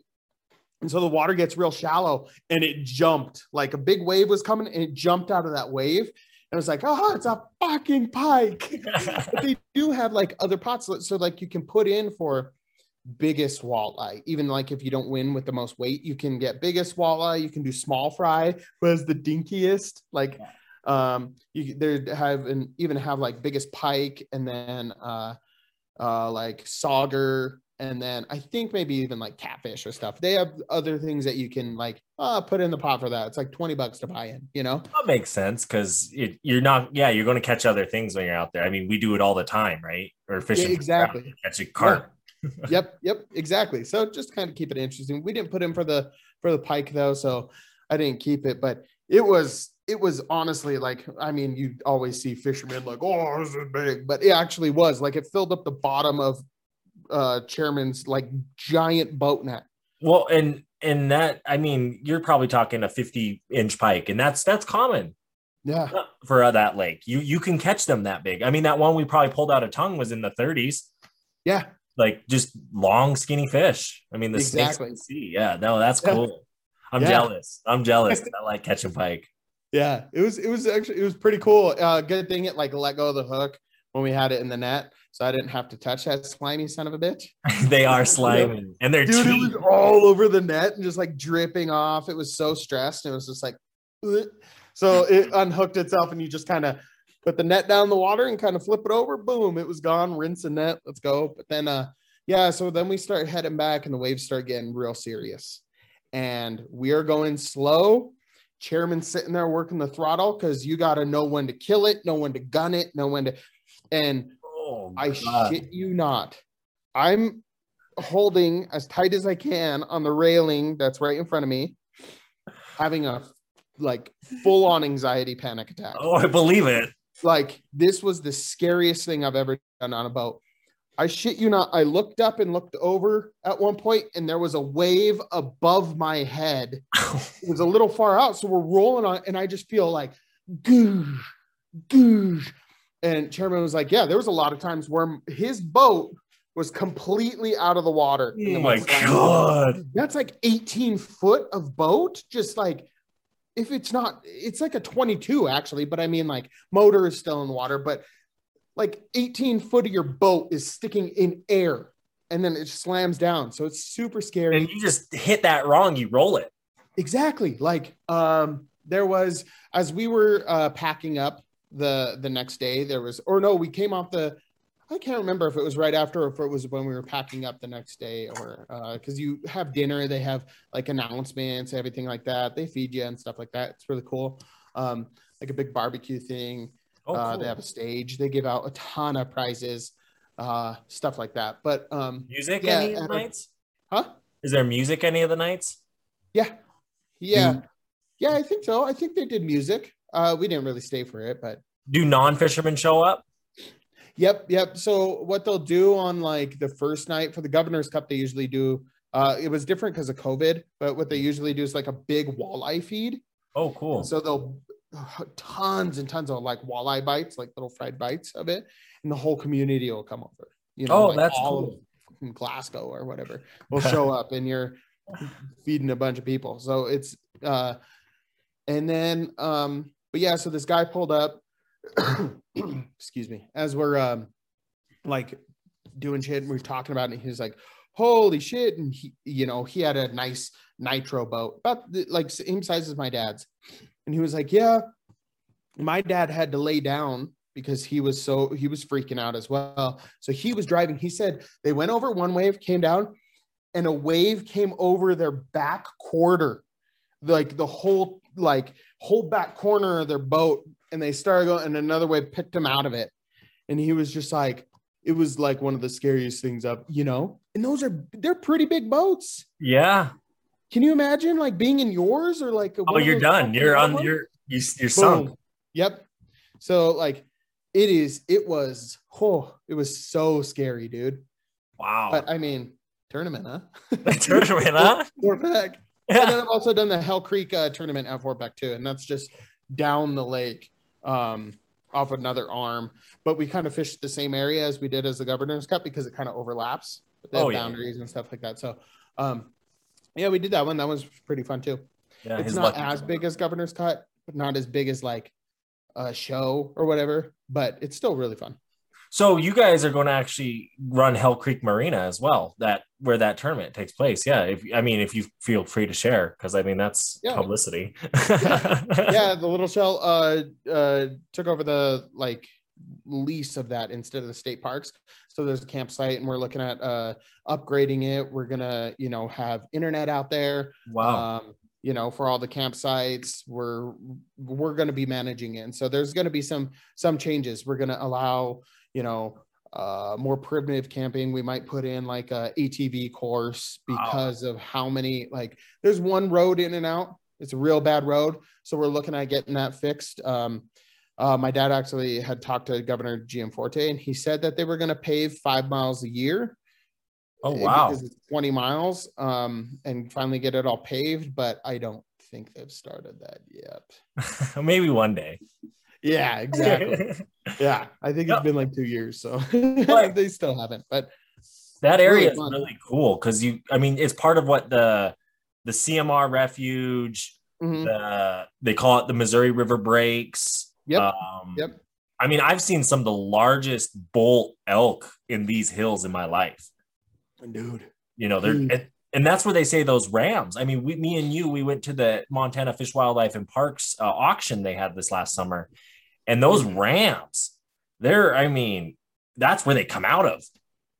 [0.82, 3.46] and so the water gets real shallow, and it jumped.
[3.52, 6.10] Like a big wave was coming, and it jumped out of that wave.
[6.52, 8.82] And it's like, oh, it's a fucking pike.
[9.34, 10.86] But they do have like other pots.
[10.86, 12.54] So like you can put in for
[13.18, 16.62] biggest walleye even like if you don't win with the most weight you can get
[16.62, 20.40] biggest walleye you can do small fry who has the dinkiest like
[20.86, 25.34] um you they have and even have like biggest pike and then uh
[26.00, 30.54] uh like sauger and then i think maybe even like catfish or stuff they have
[30.70, 33.52] other things that you can like uh put in the pot for that it's like
[33.52, 37.26] 20 bucks to buy in you know That makes sense because you're not, yeah, you're
[37.26, 38.64] going to catch other things when you're out there.
[38.64, 40.12] I mean, we do it all the time, right?
[40.30, 41.34] Or fishing, for exactly.
[41.44, 42.12] catch a carp.
[42.70, 43.84] yep, yep, exactly.
[43.84, 45.24] So just kind of keep it interesting.
[45.24, 47.50] We didn't put in for the for the pike though, so
[47.90, 48.62] I didn't keep it.
[48.62, 53.40] But it was it was honestly like I mean, you always see fishermen like, oh,
[53.40, 56.44] this is big, but it actually was like it filled up the bottom of
[57.10, 59.64] uh chairman's like giant boat net.
[60.02, 64.44] Well, and and that, I mean, you're probably talking a 50 inch pike, and that's
[64.44, 65.16] that's common
[65.64, 65.90] Yeah,
[66.28, 67.04] for uh, that lake.
[67.06, 68.44] You you can catch them that big.
[68.44, 70.84] I mean, that one we probably pulled out a tongue was in the 30s.
[71.44, 71.66] yeah,
[71.98, 74.04] like just long, skinny fish.
[74.14, 74.88] I mean, the Exactly.
[74.88, 75.32] in the sea.
[75.34, 76.14] Yeah, no, that's Yeah.
[76.14, 76.46] cool.
[76.92, 77.10] I'm Yeah.
[77.10, 77.62] jealous.
[77.66, 78.22] I'm jealous.
[78.40, 79.28] I like catching pike.
[79.72, 80.06] yeah.
[80.14, 81.76] It was it was actually it was pretty cool.
[81.80, 83.58] Uh, good thing it like let go of the hook
[83.92, 86.68] when we had it in the net, so I didn't have to touch that slimy
[86.68, 87.24] son of a bitch.
[87.70, 89.52] they are slimy and they're dude, cheap.
[89.54, 92.08] it was all over the net and just like dripping off.
[92.10, 93.06] It was so stressed.
[93.06, 93.56] And it was just like,
[94.74, 96.78] so it unhooked itself, and you just kind of
[97.26, 99.18] put the net down in the water and kind of flip it over.
[99.18, 100.16] Boom, it was gone.
[100.16, 100.80] Rinse the net.
[100.86, 101.34] Let's go.
[101.36, 101.88] But then, uh,
[102.28, 102.50] yeah.
[102.52, 105.62] So then we start heading back, and the waves start getting real serious,
[106.14, 108.12] and we are going slow.
[108.60, 111.98] Chairman sitting there working the throttle because you got to know when to kill it,
[112.06, 113.36] know when to gun it, know when to,
[113.92, 114.32] and
[114.68, 115.54] Oh, I God.
[115.54, 116.40] shit you not.
[116.96, 117.44] I'm
[118.00, 121.76] holding as tight as I can on the railing that's right in front of me,
[122.78, 123.22] having a
[123.78, 124.12] like
[124.44, 125.96] full on anxiety panic attack.
[126.00, 126.90] Oh, I believe it.
[127.24, 130.42] Like this was the scariest thing I've ever done on a boat.
[130.98, 131.70] I shit you not.
[131.74, 135.98] I looked up and looked over at one point, and there was a wave above
[135.98, 136.82] my head.
[137.42, 140.12] It was a little far out, so we're rolling on, and I just feel like
[140.64, 141.20] goosh,
[141.90, 142.52] goosh.
[143.04, 146.16] And chairman was like, "Yeah, there was a lot of times where his boat
[146.56, 149.86] was completely out of the water." Oh my god.
[149.94, 152.88] That's like 18 foot of boat, just like
[153.56, 157.44] if it's not, it's like a 22 actually, but I mean, like motor is still
[157.44, 158.04] in water, but
[158.76, 161.90] like 18 foot of your boat is sticking in air
[162.30, 163.52] and then it slams down.
[163.52, 164.58] So it's super scary.
[164.58, 166.52] And you just hit that wrong, you roll it.
[166.98, 167.58] Exactly.
[167.58, 171.42] Like um there was as we were uh packing up,
[171.72, 174.38] the the next day there was or no we came off the
[174.92, 177.04] i can't remember if it was right after or if it was when we were
[177.04, 182.06] packing up the next day or because you have dinner they have like announcements everything
[182.06, 182.56] like that.
[182.56, 183.72] They feed you and stuff like that.
[183.72, 184.40] It's really cool.
[184.76, 185.08] Um
[185.42, 186.72] like a big barbecue thing.
[187.08, 187.42] Oh, uh, cool.
[187.42, 188.18] they have a stage.
[188.18, 189.92] They give out a ton of prizes
[190.38, 191.60] uh stuff like that.
[191.64, 193.50] But um music yeah, any of the uh, nights?
[193.92, 194.06] huh?
[194.44, 195.82] Is there music any of the nights?
[196.34, 196.50] yeah.
[197.20, 197.54] Yeah.
[197.54, 197.62] Do-
[198.20, 198.84] yeah i think so.
[198.86, 199.94] I think they did music.
[200.14, 203.25] Uh we didn't really stay for it but Do non-fishermen show up?
[204.18, 204.78] Yep, yep.
[204.78, 208.48] So what they'll do on like the first night for the Governor's Cup, they usually
[208.48, 208.86] do.
[209.14, 211.92] Uh, it was different because of COVID, but what they usually do is like a
[211.94, 213.22] big walleye feed.
[213.56, 214.04] Oh, cool.
[214.04, 214.58] So they'll
[215.36, 218.66] tons and tons of like walleye bites, like little fried bites of it,
[219.04, 220.48] and the whole community will come over.
[220.76, 221.80] You know, Oh, like that's all cool.
[222.30, 224.76] of Glasgow or whatever will show up, and you're
[225.66, 226.60] feeding a bunch of people.
[226.60, 227.76] So it's uh,
[228.68, 231.42] and then um, but yeah, so this guy pulled up.
[232.98, 234.28] excuse me, as we're um,
[235.04, 235.40] like
[235.98, 237.14] doing shit, and we are talking about it.
[237.14, 237.58] And he was like,
[237.94, 242.30] "Holy shit!" And he, you know, he had a nice nitro boat, about the, like
[242.30, 243.48] same size as my dad's,
[244.06, 244.82] and he was like, "Yeah,
[245.78, 249.50] my dad had to lay down." Because he was so he was freaking out as
[249.50, 250.02] well.
[250.20, 250.98] So he was driving.
[250.98, 253.16] He said they went over one wave, came down,
[253.74, 256.66] and a wave came over their back quarter,
[257.22, 261.78] like the whole like whole back corner of their boat, and they started going, and
[261.78, 263.10] another wave picked him out of it,
[263.70, 264.68] and he was just like,
[265.04, 267.40] it was like one of the scariest things up, you know.
[267.54, 269.46] And those are they're pretty big boats.
[269.60, 270.10] Yeah.
[270.72, 272.78] Can you imagine like being in yours or like?
[272.88, 273.54] Oh, you're done.
[273.54, 274.02] You're on.
[274.04, 275.38] You're you, you're sunk.
[275.74, 276.06] Yep.
[276.60, 277.26] So like,
[277.74, 278.22] it is.
[278.28, 278.98] It was.
[279.22, 281.24] Oh, it was so scary, dude.
[281.80, 282.10] Wow.
[282.12, 282.74] But I mean,
[283.10, 283.60] tournament, huh?
[284.20, 285.06] Tournament, huh?
[285.22, 285.78] Fort Peck.
[286.08, 286.26] And Yeah.
[286.26, 289.04] then I've also done the Hell Creek uh, tournament at Fort Peck too, and that's
[289.06, 289.32] just
[289.74, 290.70] down the lake,
[291.06, 291.54] um,
[291.94, 292.92] off another arm.
[293.24, 295.84] But we kind of fished the same area as we did as the Governor's Cup
[295.84, 297.02] because it kind of overlaps.
[297.32, 297.60] They have Oh, yeah.
[297.60, 298.60] boundaries and stuff like that.
[298.60, 298.78] So,
[299.18, 299.52] um,
[300.16, 300.78] yeah, we did that one.
[300.78, 301.80] That was pretty fun too.
[302.24, 305.32] Yeah, it's not as big as Governor's Cup, but not as big as like
[305.96, 307.34] a show or whatever.
[307.50, 308.56] But it's still really fun.
[309.16, 313.18] So you guys are going to actually run Hell Creek Marina as well, that where
[313.18, 314.26] that tournament takes place.
[314.26, 317.36] Yeah, if I mean, if you feel free to share, because I mean that's Yeah.
[317.38, 317.94] publicity.
[318.30, 322.46] yeah, the little shell uh uh took over the like
[323.06, 324.92] lease of that instead of the state parks.
[325.30, 327.14] So there's a campsite and we're looking at uh
[327.48, 328.30] upgrading it.
[328.30, 330.74] We're gonna, you know, have internet out there.
[330.92, 331.38] Wow.
[331.38, 333.94] Um, you know, for all the campsites, we're
[334.38, 335.60] we're gonna be managing it.
[335.62, 337.64] And so there's gonna be some some changes.
[337.64, 338.62] We're gonna allow,
[338.96, 339.38] you know,
[339.72, 341.32] uh more primitive camping.
[341.32, 343.98] We might put in like a ATV course Wow.
[344.04, 347.18] because of how many like there's one road in and out.
[347.40, 348.38] It's a real bad road.
[348.64, 350.22] So we're looking at getting that fixed.
[350.26, 350.64] Um,
[351.20, 354.78] uh, my dad actually had talked to Governor Gianforte, and he said that they were
[354.78, 356.58] going to pave five miles a year.
[357.46, 357.90] Oh wow.
[357.90, 362.54] because it's 20 miles um, and finally get it all paved, but I don't think
[362.54, 363.84] they've started that yet.
[364.64, 365.40] Maybe one day.
[366.04, 367.16] Yeah, exactly.
[367.60, 370.84] yeah, I think it's been like two years, so they still haven't.
[370.90, 371.10] But
[371.82, 372.52] that It's really area is fun.
[372.52, 373.60] really cool because you.
[373.72, 375.16] I mean, it's part of what the
[375.66, 377.36] the CMR refuge.
[377.62, 380.72] mhm, The they call it the Missouri River Breaks.
[380.88, 381.02] Yep.
[381.02, 381.82] Um, Yep.
[382.20, 386.26] I mean, I've seen some of the largest bull elk in these hills in my
[386.26, 386.70] life.
[387.52, 387.86] Dude.
[388.18, 390.58] You know, they're and, and that's where they say those rams.
[390.58, 393.96] I mean, we, me and you, we went to the Montana Fish, Wildlife, and Parks
[394.00, 395.70] uh, auction they had this last summer,
[396.28, 396.78] and those Hmm.
[396.78, 397.58] rams,
[398.00, 398.98] they're, I mean,
[399.38, 400.44] that's where they come out of.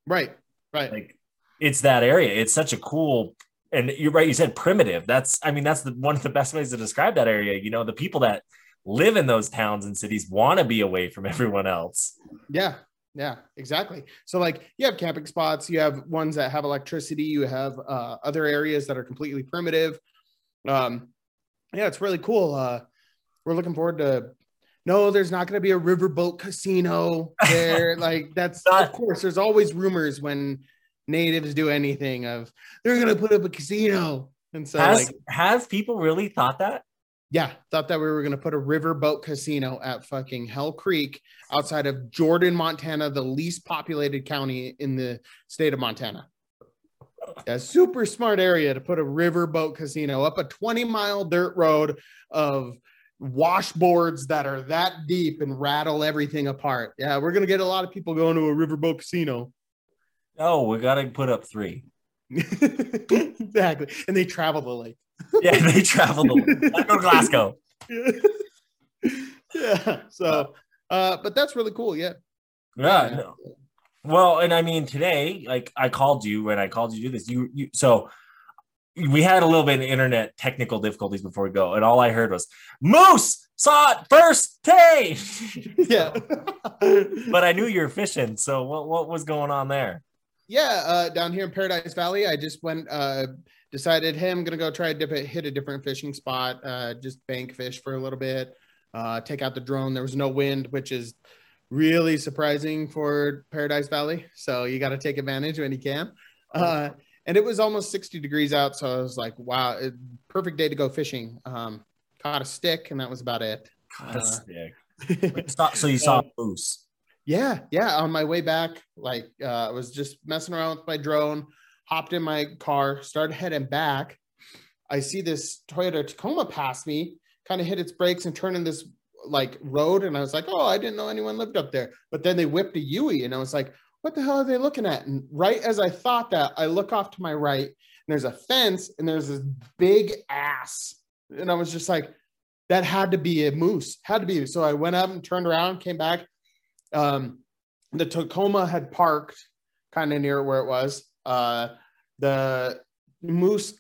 [0.08, 0.32] Right,
[0.74, 0.92] right.
[0.92, 1.18] Like,
[1.60, 2.34] it's that area.
[2.34, 3.36] It's such a cool,
[3.72, 4.28] and you're right.
[4.28, 5.08] You said primitive.
[5.08, 7.60] That's, I mean, that's the one of the best ways to describe that area.
[7.62, 8.44] You know, the people that
[8.86, 12.20] live in those towns and cities want to be away from everyone else.
[12.50, 12.76] Yeah,
[13.16, 14.04] yeah, exactly.
[14.26, 18.18] So like you have camping spots, you have ones that have electricity, you have uh,
[18.24, 19.98] other areas that are completely primitive.
[20.68, 21.10] Um,
[21.74, 22.54] yeah, it's really cool.
[22.54, 22.82] Uh,
[23.46, 24.32] we're looking forward to.
[24.86, 27.96] No, there's not going to be a riverboat casino there.
[27.96, 29.22] like that's of course.
[29.22, 30.66] There's always rumors when
[31.08, 32.52] natives do anything of
[32.84, 36.60] they're going to put up a casino, and so Has like have people really thought
[36.60, 36.84] that?
[37.36, 41.20] Yeah, thought that we were going to put a riverboat casino at fucking Hell Creek
[41.52, 45.20] outside of Jordan, Montana, the least populated county in the
[45.50, 46.30] state of Montana.
[47.46, 52.00] A super smart area to put a riverboat casino up a 20 mile dirt road
[52.32, 52.78] of
[53.22, 56.94] washboards that are that deep and rattle everything apart.
[56.98, 59.52] Yeah, we're going to get a lot of people going to a riverboat casino.
[60.40, 61.84] Oh, we got to put up three.
[62.30, 63.88] exactly.
[64.08, 64.98] And they travel the lake.
[65.42, 66.30] Yeah, they traveled.
[66.30, 66.50] a lot.
[66.76, 67.58] I go to Glasgow.
[69.54, 70.02] yeah.
[70.10, 70.54] So
[70.90, 71.96] Uh, but that's really cool.
[71.96, 72.14] Yeah.
[72.78, 73.10] Yeah.
[73.18, 73.36] no.
[74.04, 77.12] Well, and I mean today, like I called you and I called you to do
[77.12, 77.28] this.
[77.28, 78.10] You, you so
[78.96, 82.12] we had a little bit of internet technical difficulties before we go, and all I
[82.12, 82.48] heard was
[82.82, 85.18] Moose saw it first day.
[85.78, 86.14] Yeah.
[87.32, 88.38] but I knew you were fishing.
[88.38, 90.02] So what what was going on there?
[90.48, 90.84] yeah.
[90.86, 93.26] Uh, down here in Paradise Valley, I just went, uh,
[93.76, 96.62] decided, hey, I'm going to go try to dip it, hit a different fishing spot,
[96.64, 98.54] uh, just bank fish for a little bit,
[98.94, 99.94] uh, take out the drone.
[99.94, 101.14] There was no wind, which is
[101.70, 104.28] really surprising for Paradise Valley.
[104.34, 106.14] So you got to take advantage when you can.
[106.54, 106.92] Uh,
[107.26, 108.78] and it was almost 60 degrees out.
[108.78, 109.94] So I was like, wow, it,
[110.30, 111.40] perfect day to go fishing.
[111.44, 111.84] Um,
[112.24, 113.70] caught a stick, and that was about it.
[114.00, 114.74] God, Uh, stick.
[115.76, 116.86] So you saw a moose.
[117.26, 117.98] Yeah, yeah.
[117.98, 121.48] On my way back, like uh, I was just messing around with my drone,
[121.86, 124.18] hopped in my car, started heading back.
[124.90, 127.18] I see this Toyota Tacoma pass me,
[127.48, 128.86] kind of hit its brakes and turn in this
[129.28, 132.24] like road, and I was like, "Oh, I didn't know anyone lived up there." But
[132.24, 134.86] then they whipped a Yui, and I was like, "What the hell are they looking
[134.86, 137.76] at?" And right as I thought that, I look off to my right, and
[138.08, 139.42] there's a fence, and there's this
[139.80, 140.96] big ass,
[141.30, 142.14] and I was just like,
[142.70, 145.48] "That had to be a moose, had to be." So I went up and turned
[145.48, 146.28] around, came back
[146.96, 147.40] um,
[147.92, 149.38] the Tacoma had parked
[149.92, 151.04] kind of near where it was.
[151.26, 151.70] Uh,
[152.20, 152.82] the
[153.22, 153.80] moose,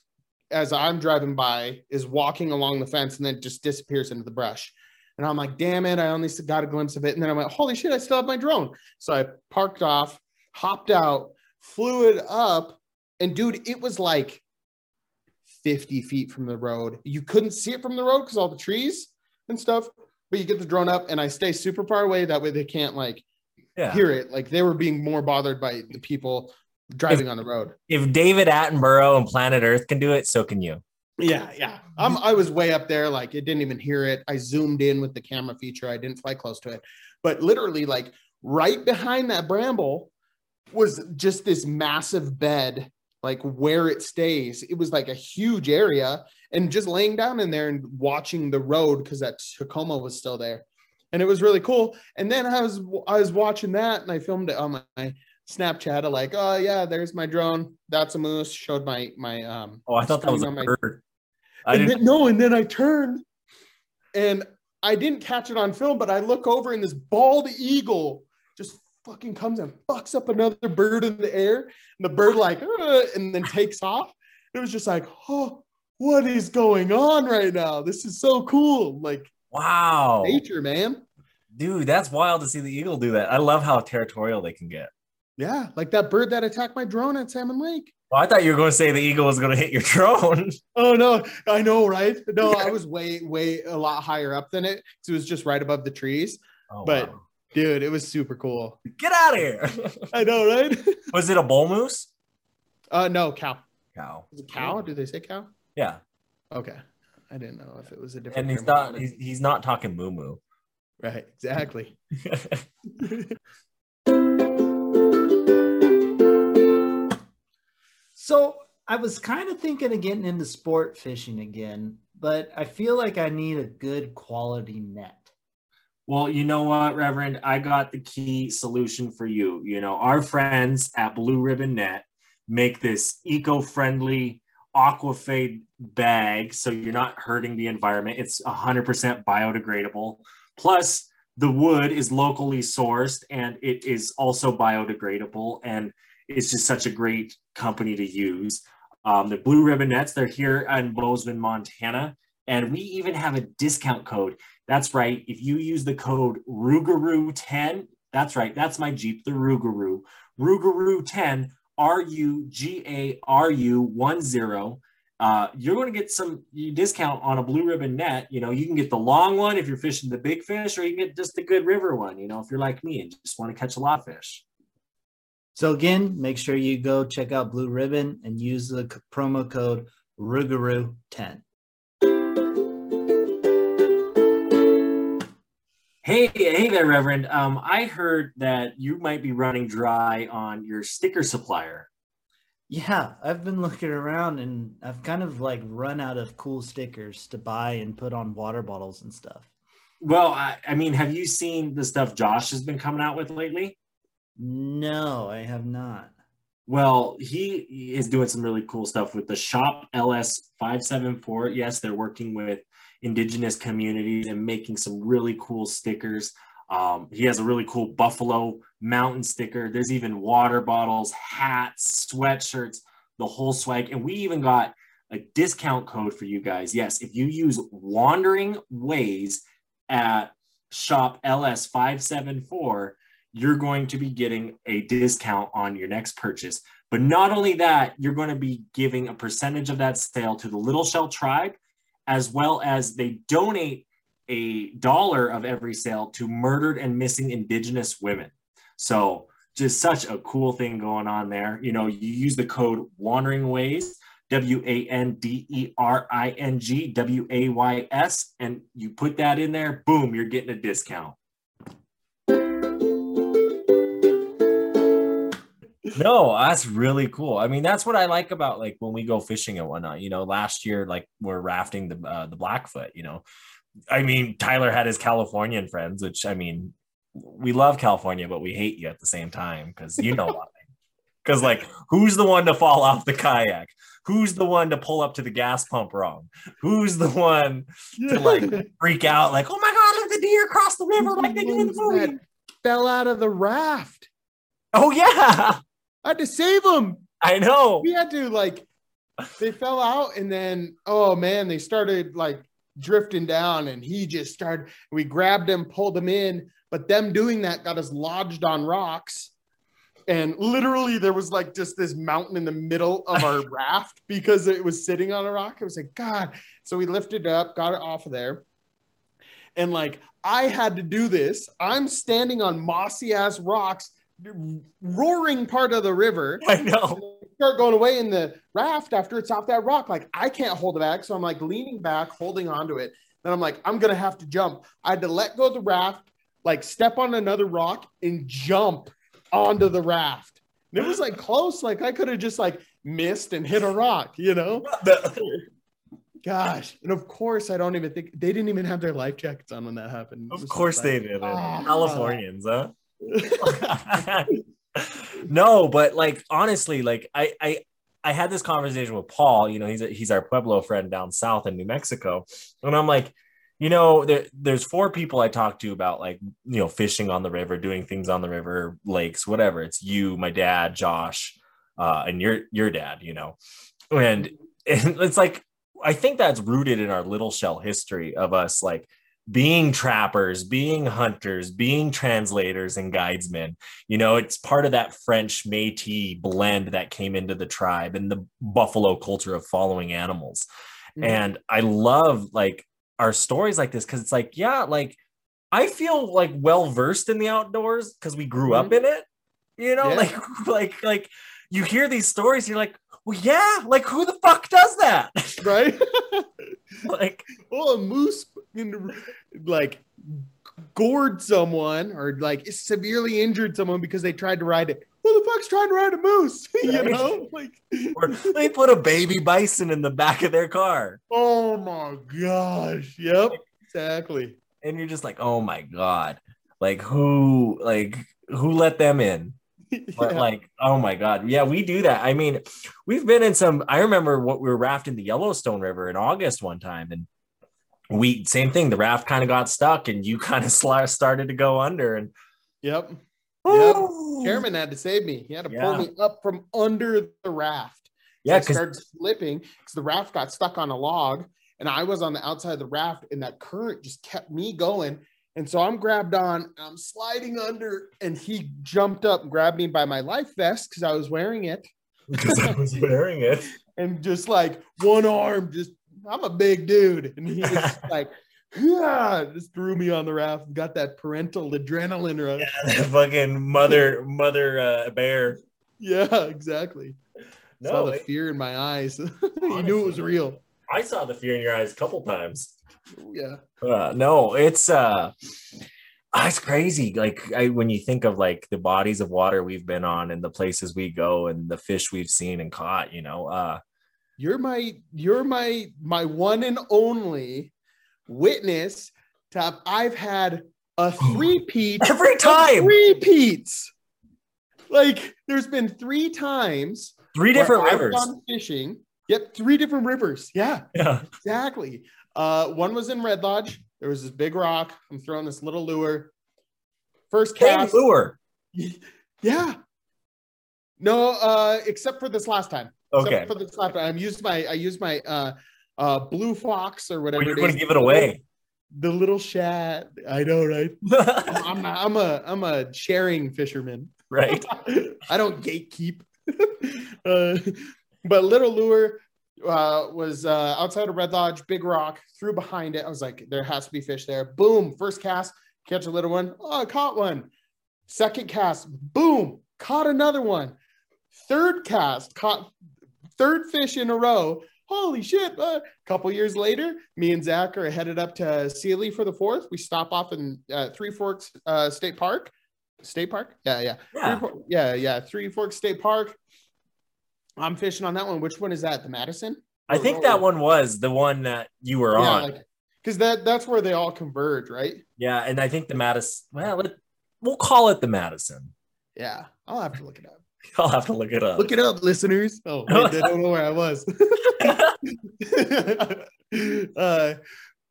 [0.52, 4.32] as I'm driving by, is walking along the fence and then just disappears into the
[4.32, 4.74] brush.
[5.18, 7.14] And I'm like, damn it, I only got a glimpse of it.
[7.14, 8.72] And then I went, holy shit, I still have my drone.
[9.00, 10.20] So I parked off,
[10.54, 11.32] hopped out,
[11.62, 12.80] flew it up.
[13.22, 14.42] And dude, it was like
[15.64, 17.00] 50 feet from the road.
[17.06, 19.08] You couldn't see it from the road because all the trees
[19.48, 19.88] and stuff
[20.32, 22.26] but you get the drone up and I stay super far away.
[22.26, 23.24] That way they can't like
[23.78, 23.94] Yeah.
[23.94, 24.32] hear it.
[24.32, 26.54] Like they were being more bothered by the people
[26.96, 27.74] driving on the road.
[27.90, 30.82] If David Attenborough and Planet Earth can do it, so can you.
[31.18, 31.80] Yeah, yeah.
[31.98, 34.24] I'm I was way up there, like it didn't even hear it.
[34.28, 35.88] I zoomed in with the camera feature.
[35.90, 36.82] I didn't fly close to it.
[37.24, 38.12] But literally, like
[38.44, 40.12] right behind that bramble
[40.74, 42.92] was just this massive bed,
[43.24, 44.64] like where it stays.
[44.64, 48.60] It was like a huge area, and just laying down in there and watching the
[48.60, 50.66] road because that Tacoma was still there.
[51.14, 51.96] And it was really cool.
[52.18, 55.14] And then I was I was watching that and I filmed it on my
[55.50, 57.76] Snapchat of like, oh yeah, there's my drone.
[57.90, 58.52] That's a moose.
[58.52, 61.02] Showed my my um Oh, I thought that was a my- bird.
[61.66, 61.98] I and didn't.
[62.00, 63.22] then, no, and then I turned
[64.14, 64.44] and
[64.84, 68.24] I didn't catch it on film, but I look over and this bald eagle
[68.58, 71.62] just fucking comes and fucks up another bird in the air.
[71.64, 72.62] And the bird like,
[73.16, 74.12] and then takes off.
[74.54, 75.64] It was just like, oh,
[75.98, 77.82] what is going on right now?
[77.82, 79.00] This is so cool.
[79.02, 81.02] Like Wow, nature, man.
[81.56, 83.32] dude, that's wild to see the eagle do that.
[83.32, 84.90] I love how territorial they can get.
[85.38, 87.92] Yeah, like that bird that attacked my drone at Salmon Lake.
[88.12, 89.82] Well, I thought you were going to say the eagle was going to hit your
[89.82, 90.50] drone.
[90.78, 92.18] Oh no, I know, right?
[92.34, 94.84] No, I was way, way a lot higher up than it.
[95.02, 96.40] So it was just right above the trees.
[96.72, 97.22] Oh, But- wow.
[97.54, 98.82] Dude, it was super cool.
[98.98, 99.70] get out of here.
[100.14, 100.78] I know, right?
[101.14, 102.08] was it a bull moose?
[102.92, 103.58] Uh no, cow.
[103.96, 104.26] Cow.
[104.34, 104.82] Is it cow?
[104.82, 105.48] Do they say cow?
[105.76, 105.98] Yeah,
[106.54, 106.76] Okay.
[107.32, 108.98] I didn't know if it was a different and he's not.
[109.00, 110.36] He's, he's not talking moo moo.
[111.02, 111.98] right, exactly.
[118.26, 118.56] So
[118.88, 123.20] I was kind of thinking of getting into sport fishing again, but I feel like
[123.20, 125.30] I need a good quality net.
[126.08, 127.42] Well, you know what, Reverend?
[127.44, 129.62] I got the key solution for you.
[129.64, 132.04] You know, our friends at Blue Ribbon Net
[132.48, 134.42] make this eco-friendly
[134.76, 138.18] aquafade bag so you're not hurting the environment.
[138.18, 140.18] It's 100% biodegradable.
[140.58, 141.08] Plus,
[141.38, 145.92] the wood is locally sourced and it is also biodegradable and
[146.28, 148.62] it's just such a great company to use.
[149.04, 152.16] Um, the Blue Ribbon Nets, they're here in Bozeman, Montana,
[152.48, 154.38] and we even have a discount code.
[154.68, 155.24] That's right.
[155.28, 158.56] If you use the code Rugaru10, that's right.
[158.56, 160.02] That's my Jeep, the Rugaru.
[160.40, 164.80] Rugaru10, R U G A R U 1 0.
[165.20, 168.28] Uh, you're going to get some discount on a blue ribbon net.
[168.32, 170.84] You know, you can get the long one if you're fishing the big fish, or
[170.84, 173.16] you can get just the good river one, you know, if you're like me and
[173.24, 174.44] just want to catch a lot of fish.
[175.56, 179.86] So again, make sure you go check out Blue Ribbon and use the promo code
[180.20, 181.44] Rugaru10.
[186.04, 187.28] Hey, hey there, Reverend.
[187.28, 191.88] Um, I heard that you might be running dry on your sticker supplier.
[192.68, 197.28] Yeah, I've been looking around and I've kind of like run out of cool stickers
[197.28, 199.50] to buy and put on water bottles and stuff.
[200.02, 203.30] Well, I, I mean, have you seen the stuff Josh has been coming out with
[203.30, 203.78] lately?
[204.38, 206.10] No, I have not.
[206.68, 211.50] Well, he is doing some really cool stuff with the Shop LS 574.
[211.50, 212.60] Yes, they're working with
[213.04, 216.34] indigenous communities and making some really cool stickers.
[216.70, 219.70] Um, he has a really cool Buffalo Mountain sticker.
[219.72, 222.78] There's even water bottles, hats, sweatshirts,
[223.20, 223.92] the whole swag.
[223.92, 224.74] And we even got
[225.12, 226.74] a discount code for you guys.
[226.74, 229.44] Yes, if you use Wandering Ways
[229.88, 230.32] at
[230.72, 232.92] shop LS574,
[233.38, 236.62] you're going to be getting a discount on your next purchase.
[236.90, 240.48] But not only that, you're going to be giving a percentage of that sale to
[240.48, 241.52] the Little Shell Tribe,
[242.08, 243.88] as well as they donate
[244.30, 248.32] a dollar of every sale to murdered and missing Indigenous women.
[248.78, 249.28] So
[249.58, 251.60] just such a cool thing going on there.
[251.62, 253.98] You know, you use the code Wandering Ways,
[254.30, 258.92] W A N D E R I N G W A Y S, and you
[258.92, 261.16] put that in there, boom, you're getting a discount.
[265.98, 267.38] No, that's really cool.
[267.38, 270.02] I mean, that's what I like about like when we go fishing and whatnot.
[270.02, 272.92] You know, last year, like we're rafting the uh, the Blackfoot.
[272.96, 273.24] You know,
[273.90, 276.74] I mean, Tyler had his Californian friends, which I mean,
[277.14, 280.46] we love California, but we hate you at the same time because you know why.
[281.24, 283.70] Because like, who's the one to fall off the kayak?
[284.06, 286.30] Who's the one to pull up to the gas pump wrong?
[286.62, 287.66] Who's the one
[288.10, 288.44] to like
[288.80, 289.32] freak out?
[289.32, 291.74] Like, oh my god, look the deer cross the river like they do in the
[291.76, 292.20] movie.
[292.62, 294.10] Fell out of the raft.
[294.72, 295.62] Oh yeah,
[296.06, 296.98] I had to save them.
[297.22, 297.82] I know.
[297.84, 298.66] We had to like,
[299.40, 302.42] they fell out, and then oh man, they started like
[302.78, 304.68] drifting down, and he just started.
[304.92, 309.32] We grabbed him, pulled him in, but them doing that got us lodged on rocks.
[310.08, 314.48] And literally, there was like just this mountain in the middle of our raft because
[314.48, 315.58] it was sitting on a rock.
[315.60, 316.34] It was like, God.
[316.64, 318.44] So we lifted it up, got it off of there.
[319.56, 321.50] And like, I had to do this.
[321.60, 323.92] I'm standing on mossy ass rocks,
[324.82, 326.40] roaring part of the river.
[326.48, 327.20] I know.
[327.36, 329.90] Start going away in the raft after it's off that rock.
[329.90, 331.04] Like, I can't hold it back.
[331.04, 332.94] So I'm like leaning back, holding onto it.
[333.24, 334.66] Then I'm like, I'm going to have to jump.
[334.84, 336.10] I had to let go of the raft,
[336.44, 338.90] like step on another rock and jump
[339.34, 340.42] onto the raft.
[340.72, 343.70] And it was like close, like I could have just like missed and hit a
[343.70, 344.64] rock, you know?
[346.26, 346.78] Gosh.
[346.84, 349.66] And of course, I don't even think they didn't even have their life jackets on
[349.66, 350.32] when that happened.
[350.32, 351.22] Of course they did.
[351.22, 351.64] Ah.
[351.64, 352.70] Californians, huh?
[355.28, 357.60] no, but like honestly, like I I
[358.04, 361.12] I had this conversation with Paul, you know, he's a, he's our Pueblo friend down
[361.12, 362.26] south in New Mexico.
[362.62, 363.12] And I'm like,
[363.58, 367.24] you know, there, there's four people I talk to about like, you know, fishing on
[367.24, 369.64] the river, doing things on the river, lakes, whatever.
[369.64, 371.38] It's you, my dad, Josh,
[371.78, 373.38] uh, and your your dad, you know.
[373.90, 374.30] And,
[374.68, 375.44] and it's like
[375.84, 378.88] I think that's rooted in our little shell history of us like
[379.30, 383.56] being trappers, being hunters, being translators and guidesmen.
[383.88, 388.12] You know, it's part of that French Métis blend that came into the tribe and
[388.12, 390.46] the buffalo culture of following animals.
[390.98, 391.04] Mm-hmm.
[391.04, 392.64] And I love like
[393.00, 394.96] our stories like this because it's like, yeah, like
[395.52, 398.68] I feel like well versed in the outdoors because we grew mm-hmm.
[398.68, 399.04] up in it.
[399.58, 399.96] You know, yeah.
[399.96, 400.16] like
[400.48, 401.10] like like
[401.50, 405.12] you hear these stories, you're like, well, yeah, like who the fuck does that?
[405.44, 405.80] Right?
[406.86, 408.26] like, oh, a moose
[409.44, 409.80] like
[410.74, 414.88] gored someone or like severely injured someone because they tried to ride it.
[415.04, 416.48] Who the fuck's trying to ride a moose?
[416.64, 417.52] you know, like
[417.96, 421.00] or they put a baby bison in the back of their car.
[421.12, 422.96] Oh my gosh!
[422.98, 423.32] Yep,
[423.64, 424.36] exactly.
[424.64, 426.20] And you're just like, oh my god,
[426.60, 428.00] like who, like
[428.30, 429.34] who let them in?
[429.98, 430.20] But yeah.
[430.20, 432.04] like, oh my god, yeah, we do that.
[432.04, 432.42] I mean,
[432.86, 433.64] we've been in some.
[433.68, 437.08] I remember what we were rafting the Yellowstone River in August one time, and
[437.90, 438.70] we same thing.
[438.70, 441.96] The raft kind of got stuck, and you kind of started to go under.
[441.96, 442.12] And
[442.62, 442.92] yep,
[443.46, 443.76] yep.
[444.24, 445.26] Chairman had to save me.
[445.28, 445.62] He had to yeah.
[445.62, 447.90] pull me up from under the raft.
[448.24, 451.26] Yeah, because started slipping because the raft got stuck on a log,
[451.60, 454.54] and I was on the outside of the raft, and that current just kept me
[454.54, 455.00] going.
[455.36, 459.68] And so I'm grabbed on, I'm sliding under, and he jumped up and grabbed me
[459.68, 461.68] by my life vest because I was wearing it.
[462.08, 463.44] Because I was wearing it.
[463.78, 465.72] and just like one arm just
[466.08, 467.14] I'm a big dude.
[467.18, 468.12] And he was like,
[468.58, 470.54] yeah, just threw me on the raft.
[470.54, 472.42] Got that parental adrenaline rush.
[472.42, 475.40] Yeah, that fucking mother, mother uh, bear.
[475.80, 476.94] Yeah, exactly.
[477.60, 478.98] No, saw the it, fear in my eyes.
[478.98, 480.40] he knew it was real.
[480.72, 482.55] I saw the fear in your eyes a couple times.
[483.12, 483.38] Yeah.
[483.62, 485.12] Uh, no, it's uh
[486.16, 486.94] it's crazy.
[486.94, 490.24] Like I, when you think of like the bodies of water we've been on and
[490.24, 493.60] the places we go and the fish we've seen and caught, you know, uh
[494.18, 497.52] you're my you're my my one and only
[498.08, 498.92] witness
[499.32, 500.44] to have, I've had
[500.78, 503.72] a three peat every time three peats.
[504.70, 507.96] Like there's been three times three different rivers
[508.28, 508.82] fishing.
[509.08, 510.32] Yep, three different rivers.
[510.34, 511.84] Yeah, yeah, exactly.
[512.16, 513.62] Uh, one was in Red Lodge.
[513.80, 514.74] There was this big rock.
[514.92, 516.12] I'm throwing this little lure.
[517.12, 517.74] First Same cast.
[517.74, 518.20] lure.
[519.22, 519.56] Yeah.
[520.80, 522.70] No, uh, except for this last time.
[522.94, 523.26] Except Okay.
[523.26, 525.32] For this last time, I used my I used my uh
[525.80, 527.22] uh blue fox or whatever.
[527.22, 528.22] Well, you're going to give it away.
[528.78, 529.88] The little shad.
[530.08, 530.72] I know, right?
[530.94, 533.90] I'm a, I'm a I'm a sharing fisherman.
[534.12, 534.44] right.
[535.10, 536.02] I don't gatekeep.
[537.06, 537.38] uh,
[538.04, 539.00] but little lure
[539.46, 542.86] uh, was uh, outside of Red Lodge, big rock, threw behind it.
[542.86, 544.26] I was like, there has to be fish there.
[544.26, 545.34] Boom, first cast,
[545.68, 546.36] catch a little one.
[546.40, 547.32] Oh, I caught one.
[547.88, 550.56] Second cast, boom, caught another one.
[551.28, 552.52] Third cast, caught
[553.18, 554.42] third fish in a row.
[554.68, 555.38] Holy shit.
[555.38, 559.48] A couple years later, me and Zach are headed up to Seeley for the fourth.
[559.52, 562.32] We stop off in uh, Three Forks uh, State Park.
[562.82, 563.36] State Park?
[563.46, 563.76] Yeah, yeah.
[563.94, 564.20] Yeah.
[564.20, 565.00] Three, yeah, yeah.
[565.00, 566.18] Three Forks State Park.
[567.38, 568.22] I'm fishing on that one.
[568.22, 568.84] Which one is that?
[568.84, 569.36] The Madison?
[569.68, 572.24] I think that one was the one that you were Yeah, on.
[572.24, 572.44] like
[572.84, 574.76] because that that's where they all converge, right?
[574.98, 576.26] Yeah, and I think the Madison.
[576.32, 576.74] Well, let,
[577.22, 578.54] we'll call it the Madison.
[578.96, 580.22] Yeah, I'll have to look it up.
[580.58, 581.40] I'll have to look it up.
[581.40, 582.42] Look it up, listeners.
[582.46, 583.84] Oh, wait, they don't know where I was.
[586.78, 587.14] uh,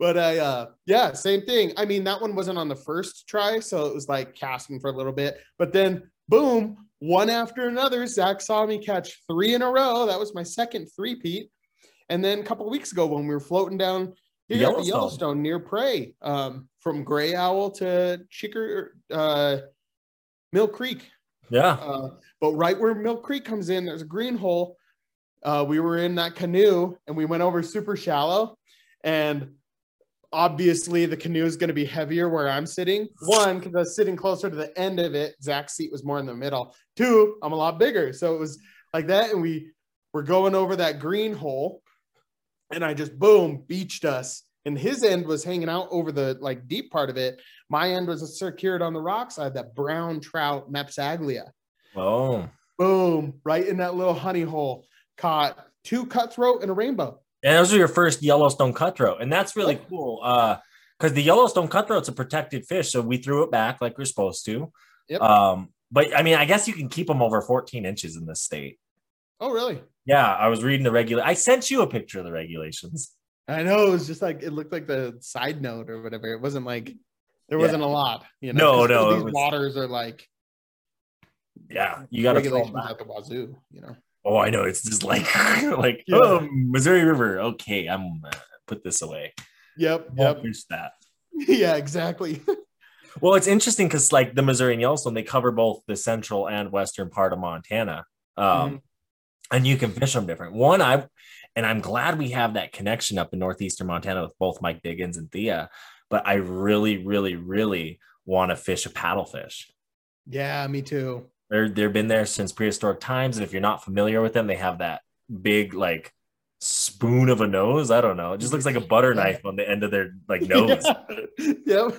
[0.01, 1.73] but I, uh, yeah, same thing.
[1.77, 4.91] I mean, that one wasn't on the first try, so it was like casting for
[4.91, 8.07] a little bit, but then boom, one after another.
[8.07, 10.07] Zach saw me catch three in a row.
[10.07, 11.51] That was my second three-peat.
[12.09, 14.15] And then a couple weeks ago, when we were floating down
[14.49, 14.87] here at the Yellowstone.
[14.87, 19.59] Yellowstone near Pray, um, from Gray Owl to Chicker, uh,
[20.53, 21.11] Mill Creek,
[21.51, 21.73] yeah.
[21.73, 24.77] uh, but right where Mill Creek comes in, there's a green hole.
[25.43, 28.57] Uh, we were in that canoe and we went over super shallow.
[29.03, 29.55] And
[30.35, 33.09] obviously, the canoe is going to be heavier where I'm sitting.
[33.27, 35.37] One, because I was sitting closer to the end of it.
[35.43, 36.75] Zach's seat was more in the middle.
[36.97, 38.13] Two, I'm a lot bigger.
[38.13, 38.59] So it was
[38.93, 39.31] like that.
[39.31, 39.71] And we
[40.13, 41.83] were going over that green hole.
[42.73, 44.43] And I just boom, beached us.
[44.67, 47.41] And his end was hanging out over the like deep part of it.
[47.69, 49.39] My end was secured on the rocks.
[49.39, 51.51] I had that brown trout Mepps Aglia
[51.97, 52.49] Oh.
[52.79, 54.87] boom, right in that little honey hole.
[55.19, 57.21] Caught two cutthroat and a rainbow.
[57.45, 59.21] And those are your first Yellowstone cutthroat.
[59.21, 60.21] And that's really cool.
[60.25, 60.57] Uh,
[60.99, 64.45] because the Yellowstone cutthroat's a protected fish, so we threw it back like we're supposed
[64.47, 64.73] to.
[65.09, 65.21] Yep.
[65.21, 68.43] Um, but I mean, I guess you can keep them over 14 inches in this
[68.43, 68.79] state.
[69.41, 69.83] Oh, really?
[70.07, 71.23] Yeah, I was reading the regular.
[71.25, 73.13] I sent you a picture of the regulations.
[73.49, 73.89] I know.
[73.89, 76.33] It was just like it looked like the side note or whatever.
[76.33, 76.95] It wasn't like
[77.49, 78.25] there wasn't a lot.
[78.41, 80.27] You know, No, no, These was- waters are like
[81.69, 82.39] Yeah, you got to.
[82.41, 83.57] regulations at the wazoo.
[83.73, 83.97] You know.
[84.25, 84.63] Oh, I know.
[84.65, 85.27] It's just like
[85.79, 86.19] like Yeah.
[86.23, 87.41] oh, Missouri River.
[87.41, 88.31] Okay, I'm uh,
[88.67, 89.35] put this away.
[89.77, 90.11] Yep.
[90.13, 90.55] Won't Yep.
[90.71, 90.93] that.
[91.33, 91.75] yeah.
[91.77, 92.41] Exactly.
[93.21, 96.73] Well, it's interesting because like the Missouri and Yellowstone, they cover both the central and
[96.73, 98.07] western part of Montana,
[98.37, 98.81] um, Mhm.
[99.53, 100.55] and you can fish them different.
[100.55, 101.07] One, I
[101.55, 105.17] and I'm glad we have that connection up in northeastern Montana with both Mike Diggins
[105.17, 105.71] and Thea.
[106.11, 109.67] But I really, really, really want to fish a paddlefish.
[110.27, 110.67] yeah.
[110.67, 111.31] Me too.
[111.51, 114.57] They're they've been there since prehistoric times, and if you're not familiar with them, they
[114.57, 115.03] have that
[115.43, 116.13] big like
[116.61, 117.91] spoon of a nose.
[117.91, 118.33] I don't know.
[118.33, 120.85] It just looks like a butter knife on the end of their like nose.
[121.67, 121.95] yep.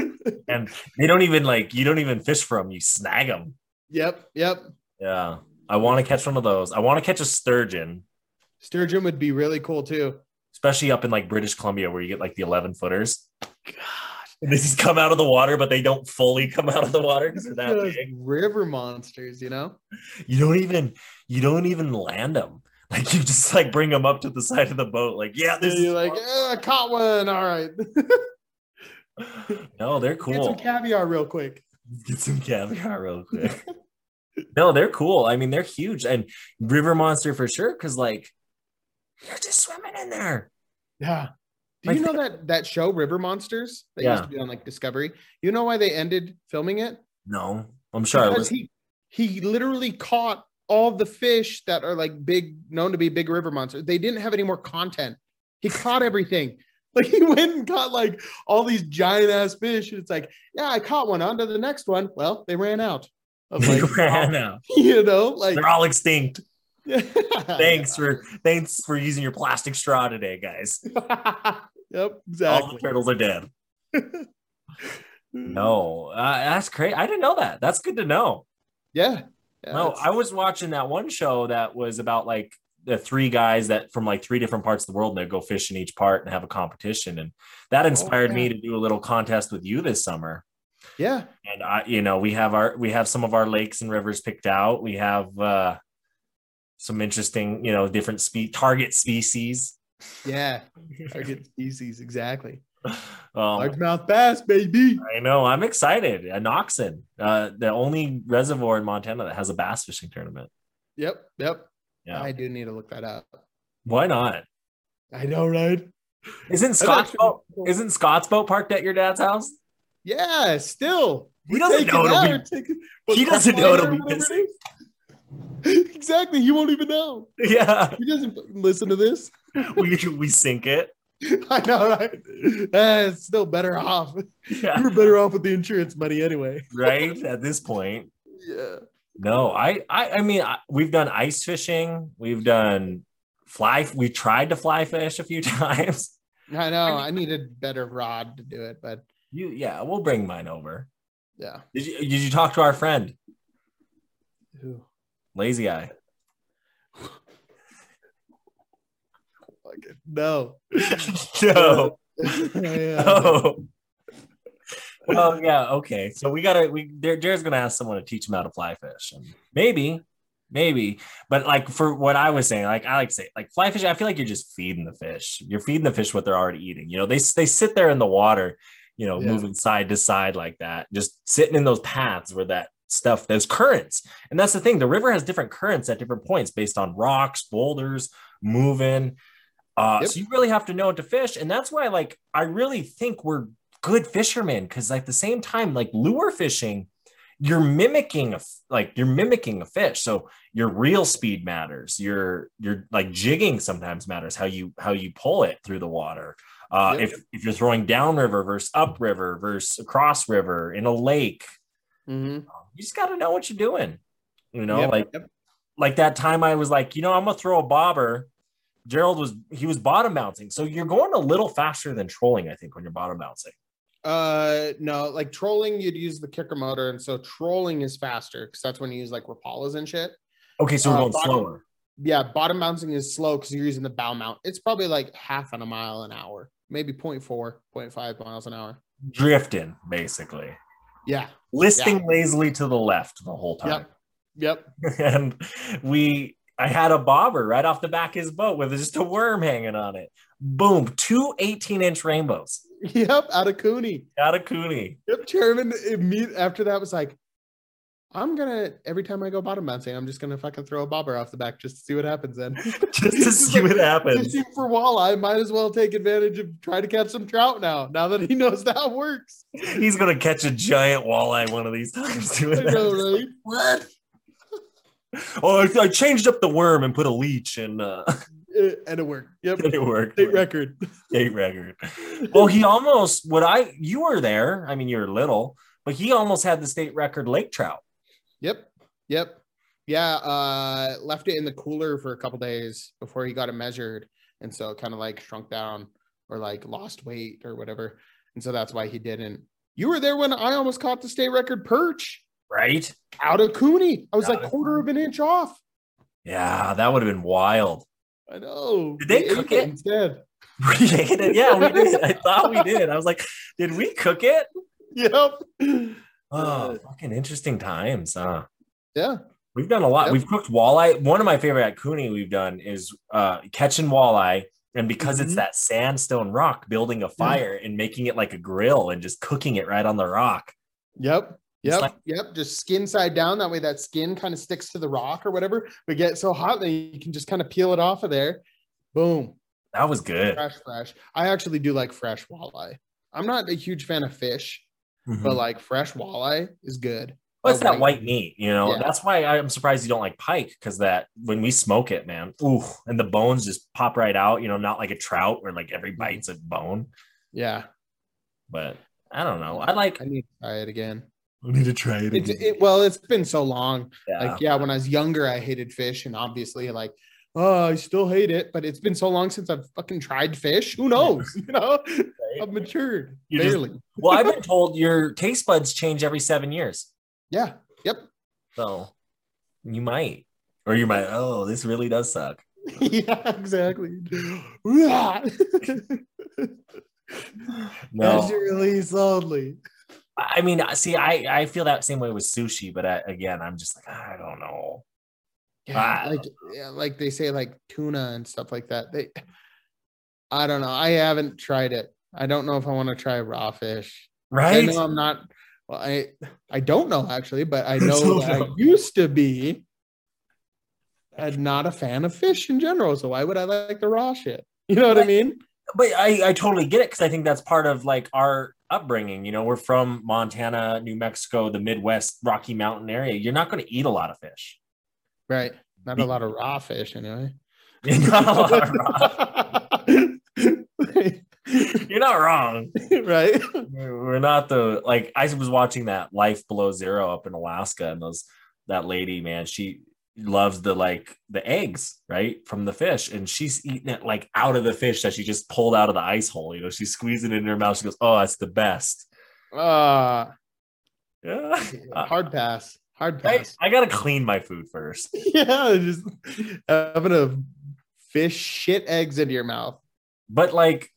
[0.48, 0.68] and
[0.98, 3.54] they don't even like you don't even fish for them you snag them
[3.90, 4.28] yep.
[4.34, 4.62] Yep.
[5.00, 8.04] yeah i want to catch one of those i want to catch a sturgeon
[8.60, 10.20] Sturgeon would be really cool too.
[10.54, 13.74] especially up in like british columbia where you get like the 11 footers God.
[14.42, 16.92] And they just come out of the water but they don't fully come out of
[16.92, 19.76] the water because they're that Those big river monsters, you know?
[20.26, 20.94] you don't even
[21.28, 24.70] you don't even land them like you just like bring them up to the side
[24.70, 27.28] of the boat like yeah this You're is like, I caught one.
[27.28, 27.70] All right.
[29.78, 31.62] no they're Get cool some caviar real quick.
[32.06, 33.64] get some caviar real quick
[34.56, 36.28] no they're cool i mean they're huge and
[36.60, 38.28] river monster for sure because like
[39.26, 40.50] you're just swimming in there
[40.98, 41.28] Yeah.
[41.82, 44.12] Do you know that that show River Monsters that Yeah.
[44.12, 45.12] used to be on like Discovery?
[45.42, 46.98] You know why they ended filming it?
[47.26, 48.28] No, I'm sure.
[48.28, 48.70] Because was, he
[49.08, 53.50] he literally caught all the fish that are like big, known to be big river
[53.50, 53.84] monsters.
[53.84, 55.16] They didn't have any more content.
[55.60, 56.58] He caught everything.
[56.94, 59.92] Like he went and caught like all these giant ass fish.
[59.92, 61.22] And it's like, yeah, I caught one.
[61.22, 62.10] On to the next one.
[62.14, 63.08] Well, they ran out.
[63.50, 64.60] Of they like, ran out.
[64.76, 66.42] you know, like They're all extinct.
[66.86, 70.84] Thanks for thanks for using your plastic straw today, guys.
[71.92, 72.68] Yep, exactly.
[72.68, 73.50] All the turtles are dead.
[75.32, 76.94] No, uh, that's great.
[76.94, 77.60] I didn't know that.
[77.60, 78.44] That's good to know.
[78.92, 79.22] Yeah.
[79.66, 82.52] yeah no, I was watching that one show that was about like
[82.84, 85.40] the three guys that from like three different parts of the world and they go
[85.40, 87.32] fish in each part and have a competition, and
[87.70, 90.44] that inspired me to do a little contest with you this summer.
[90.98, 91.24] yeah.
[91.50, 94.20] and I, you know, we have our we have some of our lakes and rivers
[94.20, 94.82] picked out.
[94.82, 95.78] We have uh
[96.76, 99.78] some interesting, you know, different spe- target species.
[100.26, 100.60] Yeah.
[101.12, 102.62] Target species, exactly.
[102.84, 102.98] Um,
[103.34, 104.98] Largemouth bass, baby.
[105.14, 105.44] I know.
[105.44, 106.22] I'm excited.
[106.42, 110.50] Noxon, uh, the only reservoir in Montana that has a bass fishing tournament.
[110.96, 111.66] Yep, yep.
[112.04, 112.20] Yeah.
[112.20, 113.26] I do need to look that up.
[113.84, 114.44] Why not?
[115.12, 115.88] I know, right?
[116.50, 119.50] Isn't Scott's boat, isn't Scott's boat parked at your dad's house?
[120.04, 121.30] Yeah, still.
[121.48, 124.46] He doesn't know it'll be- He doesn't know it'll be missing.
[125.64, 126.40] exactly.
[126.40, 127.28] He won't even know.
[127.38, 129.30] Yeah, He doesn't listen to this.
[129.76, 130.90] we we sink it.
[131.50, 132.14] I know, right?
[132.14, 134.14] Uh, it's still better off.
[134.50, 136.62] Yeah, You're better off with the insurance money anyway.
[136.74, 137.16] right.
[137.24, 138.10] At this point,
[138.46, 138.76] Yeah.
[139.16, 139.52] no.
[139.52, 142.10] I I I mean, I, we've done ice fishing.
[142.18, 143.04] We've done
[143.46, 143.86] fly.
[143.94, 146.10] We tried to fly fish a few times.
[146.52, 146.96] I know.
[146.96, 150.88] I need a better rod to do it, but You yeah, we'll bring mine over.
[151.38, 151.60] yeah.
[151.72, 153.14] Did you did you talk to our friend
[154.64, 154.84] Ooh,
[155.34, 155.92] Lazy Eye?
[159.72, 159.96] Fuck it.
[160.06, 160.56] No.
[161.42, 161.98] no.
[162.54, 163.02] Yeah.
[165.04, 165.14] Oh.
[165.14, 166.10] Well, yeah, okay.
[166.10, 169.12] So we gotta we Jared's gonna ask someone to teach him how to fly fish.
[169.16, 170.00] And maybe,
[170.50, 173.72] maybe, but like for what I was saying, like I like to say, like fly
[173.72, 175.42] fishing, I feel like you're just feeding the fish.
[175.44, 176.88] You're feeding the fish what they're already eating.
[176.88, 178.58] You know, they they sit there in the water,
[178.96, 179.26] you know, Yeah.
[179.32, 183.46] moving side to side like that, just sitting in those paths where that stuff, those
[183.46, 184.06] currents.
[184.30, 184.78] And that's the thing.
[184.78, 188.10] The river has different currents at different points based on rocks, boulders,
[188.40, 189.16] moving.
[189.76, 190.10] Uh, Yep.
[190.10, 192.82] So you really have to know how to fish, and that's why, like, I really
[192.82, 193.46] think we're
[193.80, 196.88] good fishermen because, like, the same time, like lure fishing,
[197.38, 200.00] you're mimicking a like you're mimicking a fish.
[200.02, 201.98] So your reel speed matters.
[201.98, 204.36] Your your like jigging sometimes matters.
[204.36, 206.36] How you how you pull it through the water.
[206.70, 207.08] Uh, Yep.
[207.08, 211.44] If if you're throwing downriver versus upriver versus across river in a lake,
[212.08, 212.44] Mhm.
[212.44, 213.98] you just got to know what you're doing.
[214.52, 215.12] You know, Yep, like
[215.76, 218.28] like that time I was like, you know, I'm gonna throw a bobber.
[218.86, 222.54] Gerald was he was bottom bouncing, so you're going a little faster than trolling, I
[222.56, 223.52] think, when you're bottom bouncing.
[224.04, 228.60] Uh, no, like trolling, you'd use the kicker motor, and so trolling is faster because
[228.60, 230.10] that's when you use like Rapalas and shit.
[230.60, 231.64] Okay, so we're Uh, going bottom- slower.
[232.02, 234.38] Yeah, bottom bouncing is slow because you're using the bow mount.
[234.44, 238.82] It's probably like half on a mile an hour, maybe 0.4, 0.5 miles an hour.
[239.10, 240.50] drifting, basically.
[241.06, 241.28] Yeah.
[241.52, 243.86] Listing lazily to the left the whole time.
[244.36, 244.64] Yep.
[244.98, 245.36] and
[245.82, 249.02] we I had a bobber right off the back of his boat with just a
[249.02, 250.10] worm hanging on it.
[250.40, 253.26] Boom, two 18 inch rainbows Yep.
[253.32, 254.04] Out of Cooney.
[254.18, 254.98] out of Cooney.
[255.08, 255.26] Yep.
[255.26, 255.72] Chairman
[256.36, 257.16] after that was like,
[258.14, 261.16] I'm gonna every time I go bottom bouncing, I'm just gonna fucking throw a bobber
[261.16, 262.54] off the back just to see what happens then.
[262.92, 264.34] Just to see what happens.
[264.54, 267.88] For walleye, might as well take advantage of try to catch some trout now.
[267.90, 269.46] Now that he knows that works.
[269.52, 273.26] He's gonna catch a giant walleye one of these times doing know, right?
[273.44, 273.86] What?
[275.42, 278.04] Oh, I, I changed up the worm and put a leech and uh,
[278.56, 279.30] Eh, And it worked.
[279.42, 279.60] Yep.
[279.64, 280.14] it worked.
[280.14, 280.76] State record.
[281.08, 281.76] State record.
[282.32, 284.66] Well, he almost what I you were there.
[284.68, 287.80] I mean, you were little, but he almost had the state record lake trout.
[288.40, 288.68] Yep.
[289.08, 289.38] Yep.
[289.86, 290.16] Yeah.
[290.16, 294.06] Uh left it in the cooler for a couple days before he got it measured.
[294.40, 295.86] And so it kind of like shrunk down
[296.28, 297.98] or like lost weight or whatever.
[298.34, 299.42] And so that's why he didn't.
[299.76, 302.22] You were there when I almost caught the state record perch
[302.52, 302.92] Right?
[303.22, 304.08] out of Cooney.
[304.12, 305.58] I was Out like quarter of an inch off.
[306.24, 307.84] Yeah, that would have been wild.
[308.32, 308.96] I know.
[308.98, 309.68] Did they cook it?
[309.70, 310.22] instead?
[310.80, 311.34] We ate it.
[311.34, 312.00] Yeah, we did.
[312.02, 312.88] I thought we did.
[312.88, 313.24] I was like,
[313.58, 314.46] did we cook it?
[314.94, 315.32] Yep.
[316.30, 318.14] Oh, fucking interesting times.
[318.14, 318.44] Huh?
[318.94, 319.18] Yeah.
[319.54, 320.06] We've done a lot.
[320.06, 320.12] Yep.
[320.12, 321.00] We've cooked walleye.
[321.02, 324.44] One of my favorite at Cooney we've done is uh, catching walleye.
[324.74, 325.36] And because it's Mhm.
[325.36, 329.56] that sandstone rock, building a fire and making it like a grill and just cooking
[329.56, 330.52] it right on the rock.
[330.98, 331.38] Yep.
[331.62, 331.80] Yep.
[331.80, 332.34] like- yep.
[332.34, 333.38] Just skin side down.
[333.38, 335.68] That way that skin kind of sticks to the rock or whatever.
[335.86, 338.42] But get so hot that you can just kind of peel it off of there.
[338.94, 339.34] Boom.
[339.72, 340.34] That was good.
[340.34, 340.94] Fresh, fresh.
[341.14, 342.76] I actually do like fresh walleye.
[343.12, 344.62] I'm not a huge fan of fish,
[345.08, 345.22] Mhm.
[345.22, 347.16] but like fresh walleye is good.
[347.42, 348.72] Well, it's that white meat, you know.
[348.72, 348.78] Yeah.
[348.82, 352.34] That's why I'm surprised you don't like pike because that when we smoke it, man,
[352.42, 354.42] ooh, and the bones just pop right out.
[354.42, 356.88] You know, not like a trout where like every bite's a bone.
[357.32, 357.64] Yeah.
[358.48, 358.76] But
[359.10, 359.58] I don't know.
[359.58, 360.00] I like.
[360.00, 361.02] I need to try it again.
[361.44, 363.90] I need to try it It's it, well, it's been so long.
[364.06, 364.32] yeah.
[364.32, 366.92] Like, yeah, when I was younger, I hated fish, and obviously, like,
[367.34, 370.76] oh, I still hate it, but it's been so long since I've fucking tried fish.
[370.76, 371.26] Who knows?
[371.46, 371.78] You know,
[372.40, 373.80] I've matured You just- barely.
[373.96, 376.92] well, I've been told your taste buds change every seven years,
[377.30, 377.54] Yeah.
[377.84, 377.96] Yep.
[378.54, 378.88] so
[379.64, 380.26] you might,
[380.66, 381.06] or you might.
[381.08, 382.42] Oh, this really does suck.
[382.80, 383.98] yeah, exactly.
[387.92, 389.56] No, As you release only.
[390.16, 393.56] I mean, see, I I feel that same way with sushi, but I, again, I'm
[393.56, 394.84] just like I don't know.
[395.66, 396.08] Yeah, Ah.
[396.08, 396.22] like
[396.54, 398.92] yeah, like they say like tuna and stuff like that.
[398.92, 399.08] They
[400.30, 400.68] I don't know.
[400.68, 401.94] I haven't tried it.
[402.14, 404.08] I don't know if I want to try raw fish.
[404.30, 404.68] Right?
[404.68, 405.30] I know I'm not.
[405.68, 406.08] Well, I
[406.50, 409.62] I don't know actually, but I So know that I used to be.
[411.16, 414.14] I'm not a fan of fish in general, so why would I like the raw
[414.14, 414.44] shit?
[414.68, 415.06] You know what I Right.
[415.08, 415.38] mean?
[415.74, 419.24] But I, I totally get it because I think that's part of like our upbringing.
[419.24, 423.14] You know, we're from Montana, New Mexico, the Midwest, Rocky Mountain area.
[423.14, 424.58] You're not going to eat a lot of fish.
[425.28, 425.52] Right.
[425.84, 427.34] Not a lot of raw fish anyway.
[427.84, 429.72] Not a lot of raw-
[431.88, 432.72] You're not wrong.
[433.04, 433.40] right.
[433.54, 438.00] We're not the like I was watching that Life Below Zero up in Alaska, and
[438.00, 438.24] those
[438.68, 439.80] that lady, man, she
[440.16, 442.46] loves the like the eggs, right?
[442.46, 445.48] From the fish, and she's eating it like out of the fish that she just
[445.48, 446.54] pulled out of the ice hole.
[446.54, 447.78] You know, she's squeezing it in her mouth.
[447.78, 449.06] She goes, Oh, that's the best.
[449.52, 450.26] Uh
[451.22, 451.62] Yeah.
[451.94, 452.78] hard pass.
[452.94, 453.56] Hard I, pass.
[453.60, 455.08] I gotta clean my food first.
[455.14, 456.06] yeah, just
[456.68, 457.36] having a
[458.10, 459.78] fish shit eggs into your mouth.
[460.28, 460.90] But like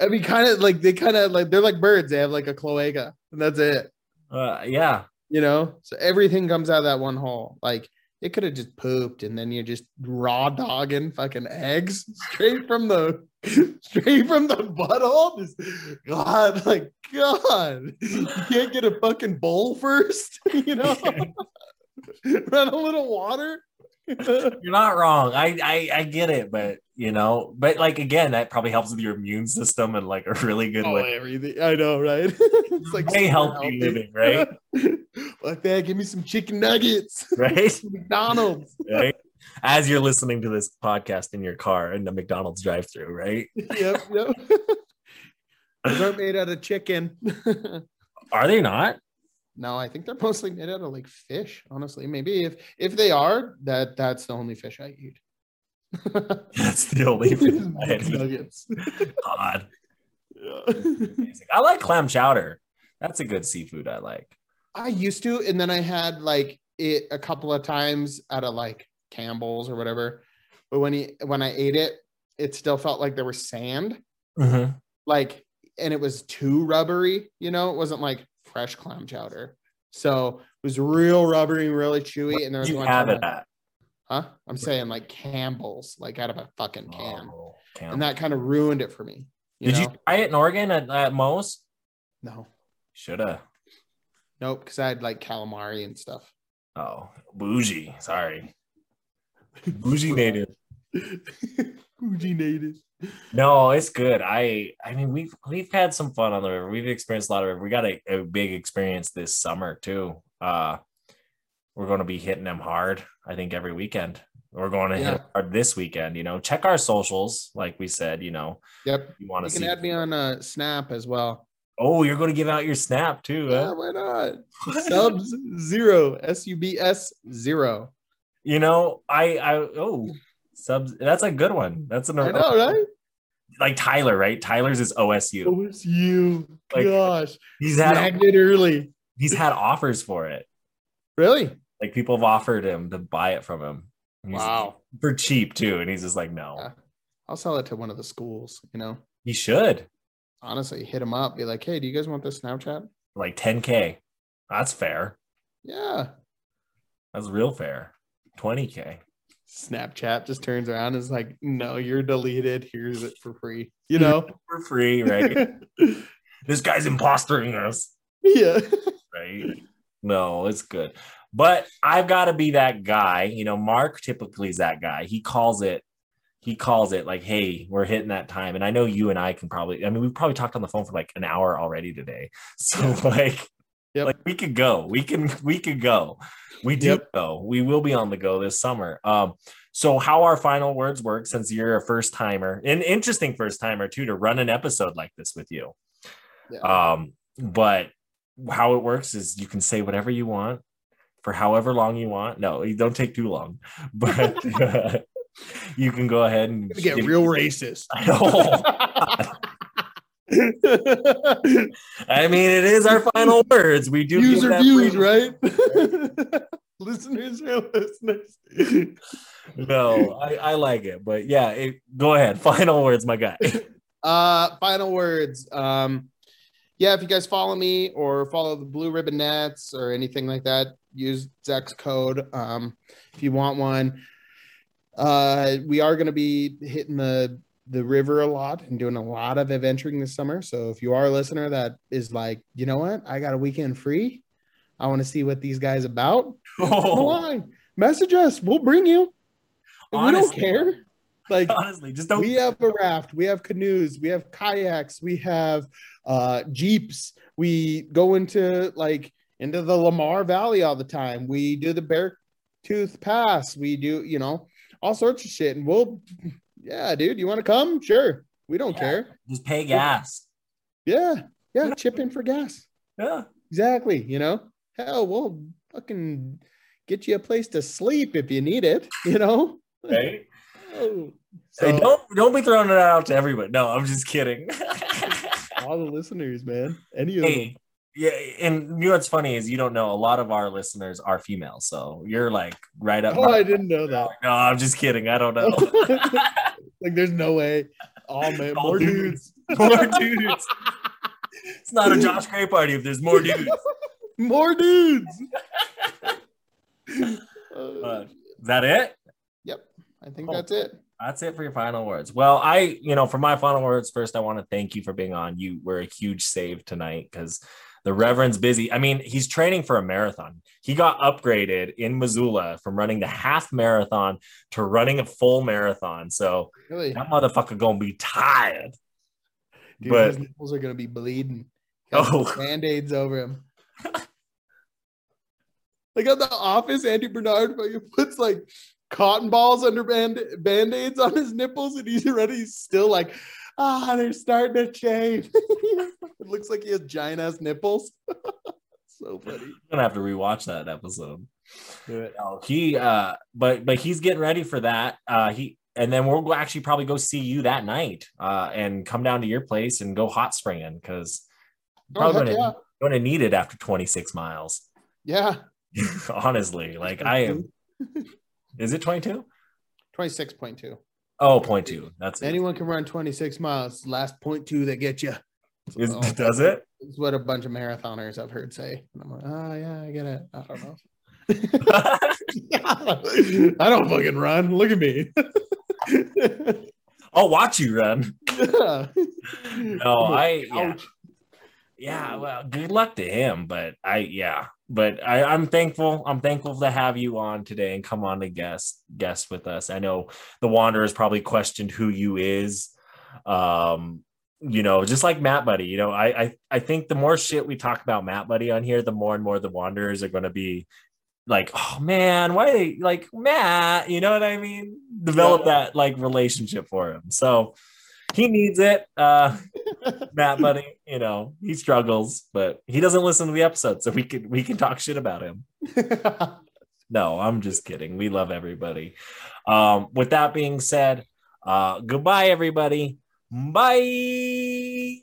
[0.00, 2.10] I mean, kind of like they kind of like they're like birds.
[2.10, 3.90] They have like a cloaca, and that's it.
[4.30, 5.04] uh yeah.
[5.28, 7.56] You know, so everything comes out of that one hole.
[7.62, 7.88] Like
[8.20, 12.88] it could have just pooped, and then you're just raw dogging fucking eggs straight from
[12.88, 13.26] the
[13.80, 15.38] straight from the butthole.
[15.38, 15.60] Just
[16.06, 20.38] God, like God, you can't get a fucking bowl first.
[20.52, 20.96] You know,
[22.48, 23.62] run a little water.
[24.06, 25.32] You're not wrong.
[25.34, 28.98] I, I I get it, but you know, but like again, that probably helps with
[29.00, 31.14] your immune system and like a really good Oh, way.
[31.14, 31.62] everything.
[31.62, 32.24] I know, right?
[32.40, 34.48] it's like Way super healthy living, right?
[35.42, 35.84] like that.
[35.86, 37.26] Give me some chicken nuggets.
[37.36, 37.80] Right?
[37.84, 38.74] McDonald's.
[38.90, 39.14] right?
[39.62, 43.46] As you're listening to this podcast in your car in the McDonald's drive-through, right?
[43.54, 44.28] yep, yep.
[45.84, 47.16] Those aren't made out of chicken.
[48.32, 48.98] Are they not?
[49.60, 51.62] No, I think they're mostly made out of like fish.
[51.70, 55.18] Honestly, maybe if if they are, that that's the only fish I eat.
[56.56, 58.08] That's the only thing I had.
[58.08, 58.66] nuggets.
[59.24, 59.66] God.
[61.52, 62.60] I like clam chowder.
[63.00, 64.28] That's a good seafood I like.
[64.74, 68.54] I used to, and then I had like it a couple of times out of
[68.54, 70.22] like Campbell's or whatever.
[70.70, 71.94] But when he when I ate it,
[72.38, 74.00] it still felt like there was sand.
[74.38, 74.76] Mhm.
[75.06, 75.44] like
[75.76, 79.56] and it was too rubbery you know it wasn't like fresh clam chowder
[79.90, 83.44] so it was real rubbery really chewy and there was You one have it at
[84.08, 88.32] huh i'm saying like campbell's like out of a fucking can Oh, and that kind
[88.32, 89.24] of ruined it for me
[89.58, 89.80] you Did know?
[89.82, 91.58] you try it in Oregon at, at Mo's?
[92.22, 92.46] no
[92.92, 93.40] Shoulda.
[94.40, 96.32] nope because i had like calamari and stuff
[96.76, 97.96] Oh, bougie.
[97.98, 98.54] Sorry.
[99.66, 100.50] Bougie native.
[103.32, 104.20] No, it's good.
[104.22, 106.68] I I mean we've we've had some fun on the river.
[106.70, 107.60] We've experienced a lot of river.
[107.62, 110.22] We got a, a big experience this summer too.
[110.40, 110.78] Uh
[111.74, 114.20] we're going to be hitting them hard, I think, every weekend.
[114.52, 116.40] We're going to hit hard this weekend, you know.
[116.40, 118.60] Check our socials, like we said, you know.
[118.84, 121.46] yep You want to can add me on uh snap as well
[121.78, 123.46] Oh, you're going to give out your snap too.
[123.50, 123.74] yeah huh?
[123.74, 124.34] why not
[124.82, 127.92] subs zero s-u-b-s zero
[128.44, 130.08] You know, I I oh
[130.60, 131.86] subs that's a good one.
[131.88, 132.86] That's an i know right
[133.58, 134.40] like Tyler, right?
[134.40, 135.44] Tyler's is OSU.
[135.44, 136.46] OSU.
[136.74, 137.38] Like, Gosh.
[137.58, 138.92] He's had early.
[139.18, 140.46] he's had offers for it.
[141.18, 141.50] Really?
[141.80, 143.84] Like people have offered him to buy it from him.
[144.24, 144.76] Wow.
[145.00, 145.80] For cheap too.
[145.80, 146.56] And he's just like, no.
[146.58, 146.70] Yeah.
[147.28, 148.98] I'll sell it to one of the schools, you know.
[149.24, 149.86] He should.
[150.42, 151.36] Honestly, hit him up.
[151.36, 152.88] Be like, hey, do you guys want this Snapchat?
[153.14, 153.96] Like 10K.
[154.48, 155.18] That's fair.
[155.62, 156.08] Yeah.
[157.12, 157.94] That's real fair.
[158.38, 158.98] 20K.
[159.50, 162.68] Snapchat just turns around and is like, no, you're deleted.
[162.72, 163.72] Here's it for free.
[163.88, 164.26] You know?
[164.48, 165.48] For free, right?
[166.46, 167.92] this guy's impostering us.
[168.22, 168.60] yeah.
[169.12, 169.62] Right.
[170.02, 170.92] No, it's good.
[171.32, 173.24] But I've got to be that guy.
[173.24, 175.04] You know, Mark typically is that guy.
[175.04, 175.82] He calls it,
[176.40, 178.54] he calls it like, hey, we're hitting that time.
[178.54, 180.68] And I know you and I can probably, I mean, we've probably talked on the
[180.68, 182.30] phone for like an hour already today.
[182.56, 183.46] So like,
[183.94, 184.06] Yep.
[184.06, 184.86] like we could go.
[184.88, 186.18] We can we could go.
[186.62, 187.12] We do Yep.
[187.12, 187.42] go.
[187.44, 189.00] We will be on the go this summer.
[189.04, 189.34] Um,
[189.72, 193.88] so how our final words work since you're a first timer, an interesting first timer
[193.88, 195.72] too, to run an episode like this with you.
[196.50, 196.60] Yeah.
[196.60, 197.88] Um, but
[198.50, 200.60] how it works is you can say whatever you want
[201.22, 202.40] for however long you want.
[202.40, 203.58] No, you don't take too long,
[203.94, 204.44] but
[205.76, 207.86] you can go ahead and get real racist.
[210.32, 213.90] I mean, it is our final words.
[213.90, 215.32] We do give views, right?
[216.78, 218.38] listeners are listeners.
[219.56, 222.40] No, I, I like it, but yeah, it, go ahead.
[222.42, 223.36] Final words, my guy.
[224.02, 225.48] Uh, final words.
[225.52, 226.08] Um,
[226.78, 230.44] yeah, if you guys follow me or follow the Blue Ribbon Nets or anything like
[230.44, 232.26] that, use Zach's code.
[232.32, 232.76] Um,
[233.14, 234.02] if you want one,
[234.96, 237.38] uh, we are going to be hitting the
[237.68, 240.42] the river a lot and doing a lot of adventuring this summer.
[240.42, 243.38] So if you are a listener that is like, you know what, I got a
[243.38, 244.22] weekend free,
[244.78, 246.34] I want to see what these guys about.
[246.56, 248.42] Come Oh, on, message us.
[248.42, 249.12] We'll bring you.
[249.92, 250.86] we don't care.
[251.28, 252.20] Like honestly, just don't.
[252.20, 255.66] we have a raft, we have canoes, we have kayaks, we have
[256.04, 257.12] uh jeeps.
[257.36, 261.28] We go into like into the Lamar Valley all the time.
[261.28, 262.18] We do the Bear
[262.64, 263.56] Tooth Pass.
[263.56, 264.48] We do, you know,
[264.82, 265.56] all sorts of shit.
[265.56, 266.02] And we'll,
[266.62, 267.80] yeah, dude, you want to come?
[267.82, 268.24] Sure.
[268.48, 268.80] We don't Yeah.
[268.80, 269.18] care.
[269.28, 270.26] just pay gas.
[270.86, 271.14] Yeah.
[271.54, 271.74] Yeah.
[271.74, 272.66] Chip in for gas.
[272.98, 273.24] Yeah.
[273.50, 274.02] Exactly.
[274.02, 274.40] You know,
[274.76, 275.42] hell, we'll
[275.72, 276.40] fucking
[276.88, 279.58] get you a place to sleep if you need it, you know?
[279.84, 280.26] Right.
[280.72, 281.12] Oh,
[281.58, 283.50] Hey, don't don't be throwing it out to everybody.
[283.50, 284.48] No, I'm just kidding.
[285.66, 286.78] all the listeners, man.
[286.96, 287.56] Any of them.
[287.96, 288.10] Yeah,
[288.40, 291.18] and you know what's funny is you don't know a lot of our listeners are
[291.18, 293.16] female, so you're like right up.
[293.16, 294.10] Oh, I didn't know that.
[294.22, 295.08] No, I'm just kidding.
[295.08, 295.48] I don't know.
[296.80, 297.68] like, there's no way.
[298.12, 299.32] Oh man, more dudes.
[299.48, 299.58] dudes.
[299.60, 300.44] more dudes.
[301.60, 303.48] It's not a Josh Gray party if there's more dudes.
[304.18, 305.06] More dudes.
[307.56, 308.04] Uh,
[308.40, 308.96] is that it?
[309.44, 309.64] yep,
[310.04, 310.32] I think Oh.
[310.32, 310.72] that's it.
[311.00, 312.12] That's it for your final words.
[312.12, 314.92] Well, I, you know, for my final words, first, I want to thank you for
[314.92, 315.38] being on.
[315.38, 317.42] You were a huge save tonight because
[317.84, 318.70] the Reverend's busy.
[318.70, 320.42] I mean, he's training for a marathon.
[320.62, 324.18] He got upgraded in Missoula from running the half marathon
[324.52, 326.10] to running a full marathon.
[326.10, 328.72] So Really, that motherfucker gonna be tired.
[329.80, 331.46] dude, but- his nipples are gonna be bleeding.
[331.92, 332.32] Oh.
[332.36, 333.44] band-aids over him.
[335.96, 337.58] like at the office, Andy Bernard
[337.92, 338.48] puts like
[338.90, 343.12] cotton balls under band band-aids on his nipples, and he's already he's still like,
[343.60, 345.28] ah, they're starting to change.
[345.34, 345.92] it
[346.26, 347.92] looks like he has giant ass nipples.
[348.88, 349.38] so funny.
[349.38, 351.26] I'm gonna have to rewatch that episode.
[351.86, 352.14] Do it.
[352.18, 354.98] No, he uh but but he's getting ready for that.
[355.06, 359.02] Uh he and then we'll actually probably go see you that night uh and come
[359.02, 361.22] down to your place and go hot springing because
[361.96, 362.52] Oh, probably heck gonna, yeah.
[362.80, 364.62] gonna need it after 26 miles.
[365.04, 365.34] Yeah.
[366.12, 367.52] Honestly, like I am.
[368.58, 369.24] Is it 22?
[369.96, 370.76] 26.2.
[371.20, 371.92] Oh, point two.
[371.98, 372.26] That's it.
[372.26, 373.86] Anyone can run 26 miles.
[373.86, 375.14] Last point two that get you.
[375.76, 376.00] Is, oh.
[376.12, 376.66] does it?
[376.80, 378.84] It's what a bunch of marathoners I've heard say.
[378.94, 380.22] And I'm like, oh yeah, I get it.
[380.32, 380.76] I don't know.
[383.60, 384.54] I don't fucking run.
[384.54, 385.12] Look at me.
[387.12, 388.14] I'll watch you run.
[388.38, 388.86] Yeah.
[389.58, 390.76] No, I yeah.
[391.76, 393.46] Yeah, well, good luck to him.
[393.46, 396.04] But I, yeah, but I, I'm thankful.
[396.06, 399.68] I'm thankful to have you on today and come on to guest guest with us.
[399.68, 400.10] I know
[400.40, 402.68] the Wanderers probably questioned who you is.
[403.26, 404.04] Um,
[404.40, 405.66] you know, just like Matt Buddy.
[405.66, 408.62] You know, I I I think the more shit we talk about Matt Buddy on
[408.62, 410.68] here, the more and more the Wanderers are going to be
[411.26, 413.90] like, oh man, why they like Matt?
[413.90, 414.78] You know what I mean?
[415.02, 417.02] Develop that like relationship for him.
[417.08, 417.54] So
[418.14, 418.86] he needs it.
[418.96, 419.36] Uh
[420.12, 424.02] Matt Buddy, you know, he struggles, but he doesn't listen to the episode, so we
[424.02, 425.44] can we can talk shit about him.
[426.90, 427.96] No, I'm just kidding.
[427.96, 428.96] We love everybody.
[429.46, 431.04] Um, with that being said,
[431.46, 432.98] uh, goodbye, everybody.
[433.30, 435.02] Bye.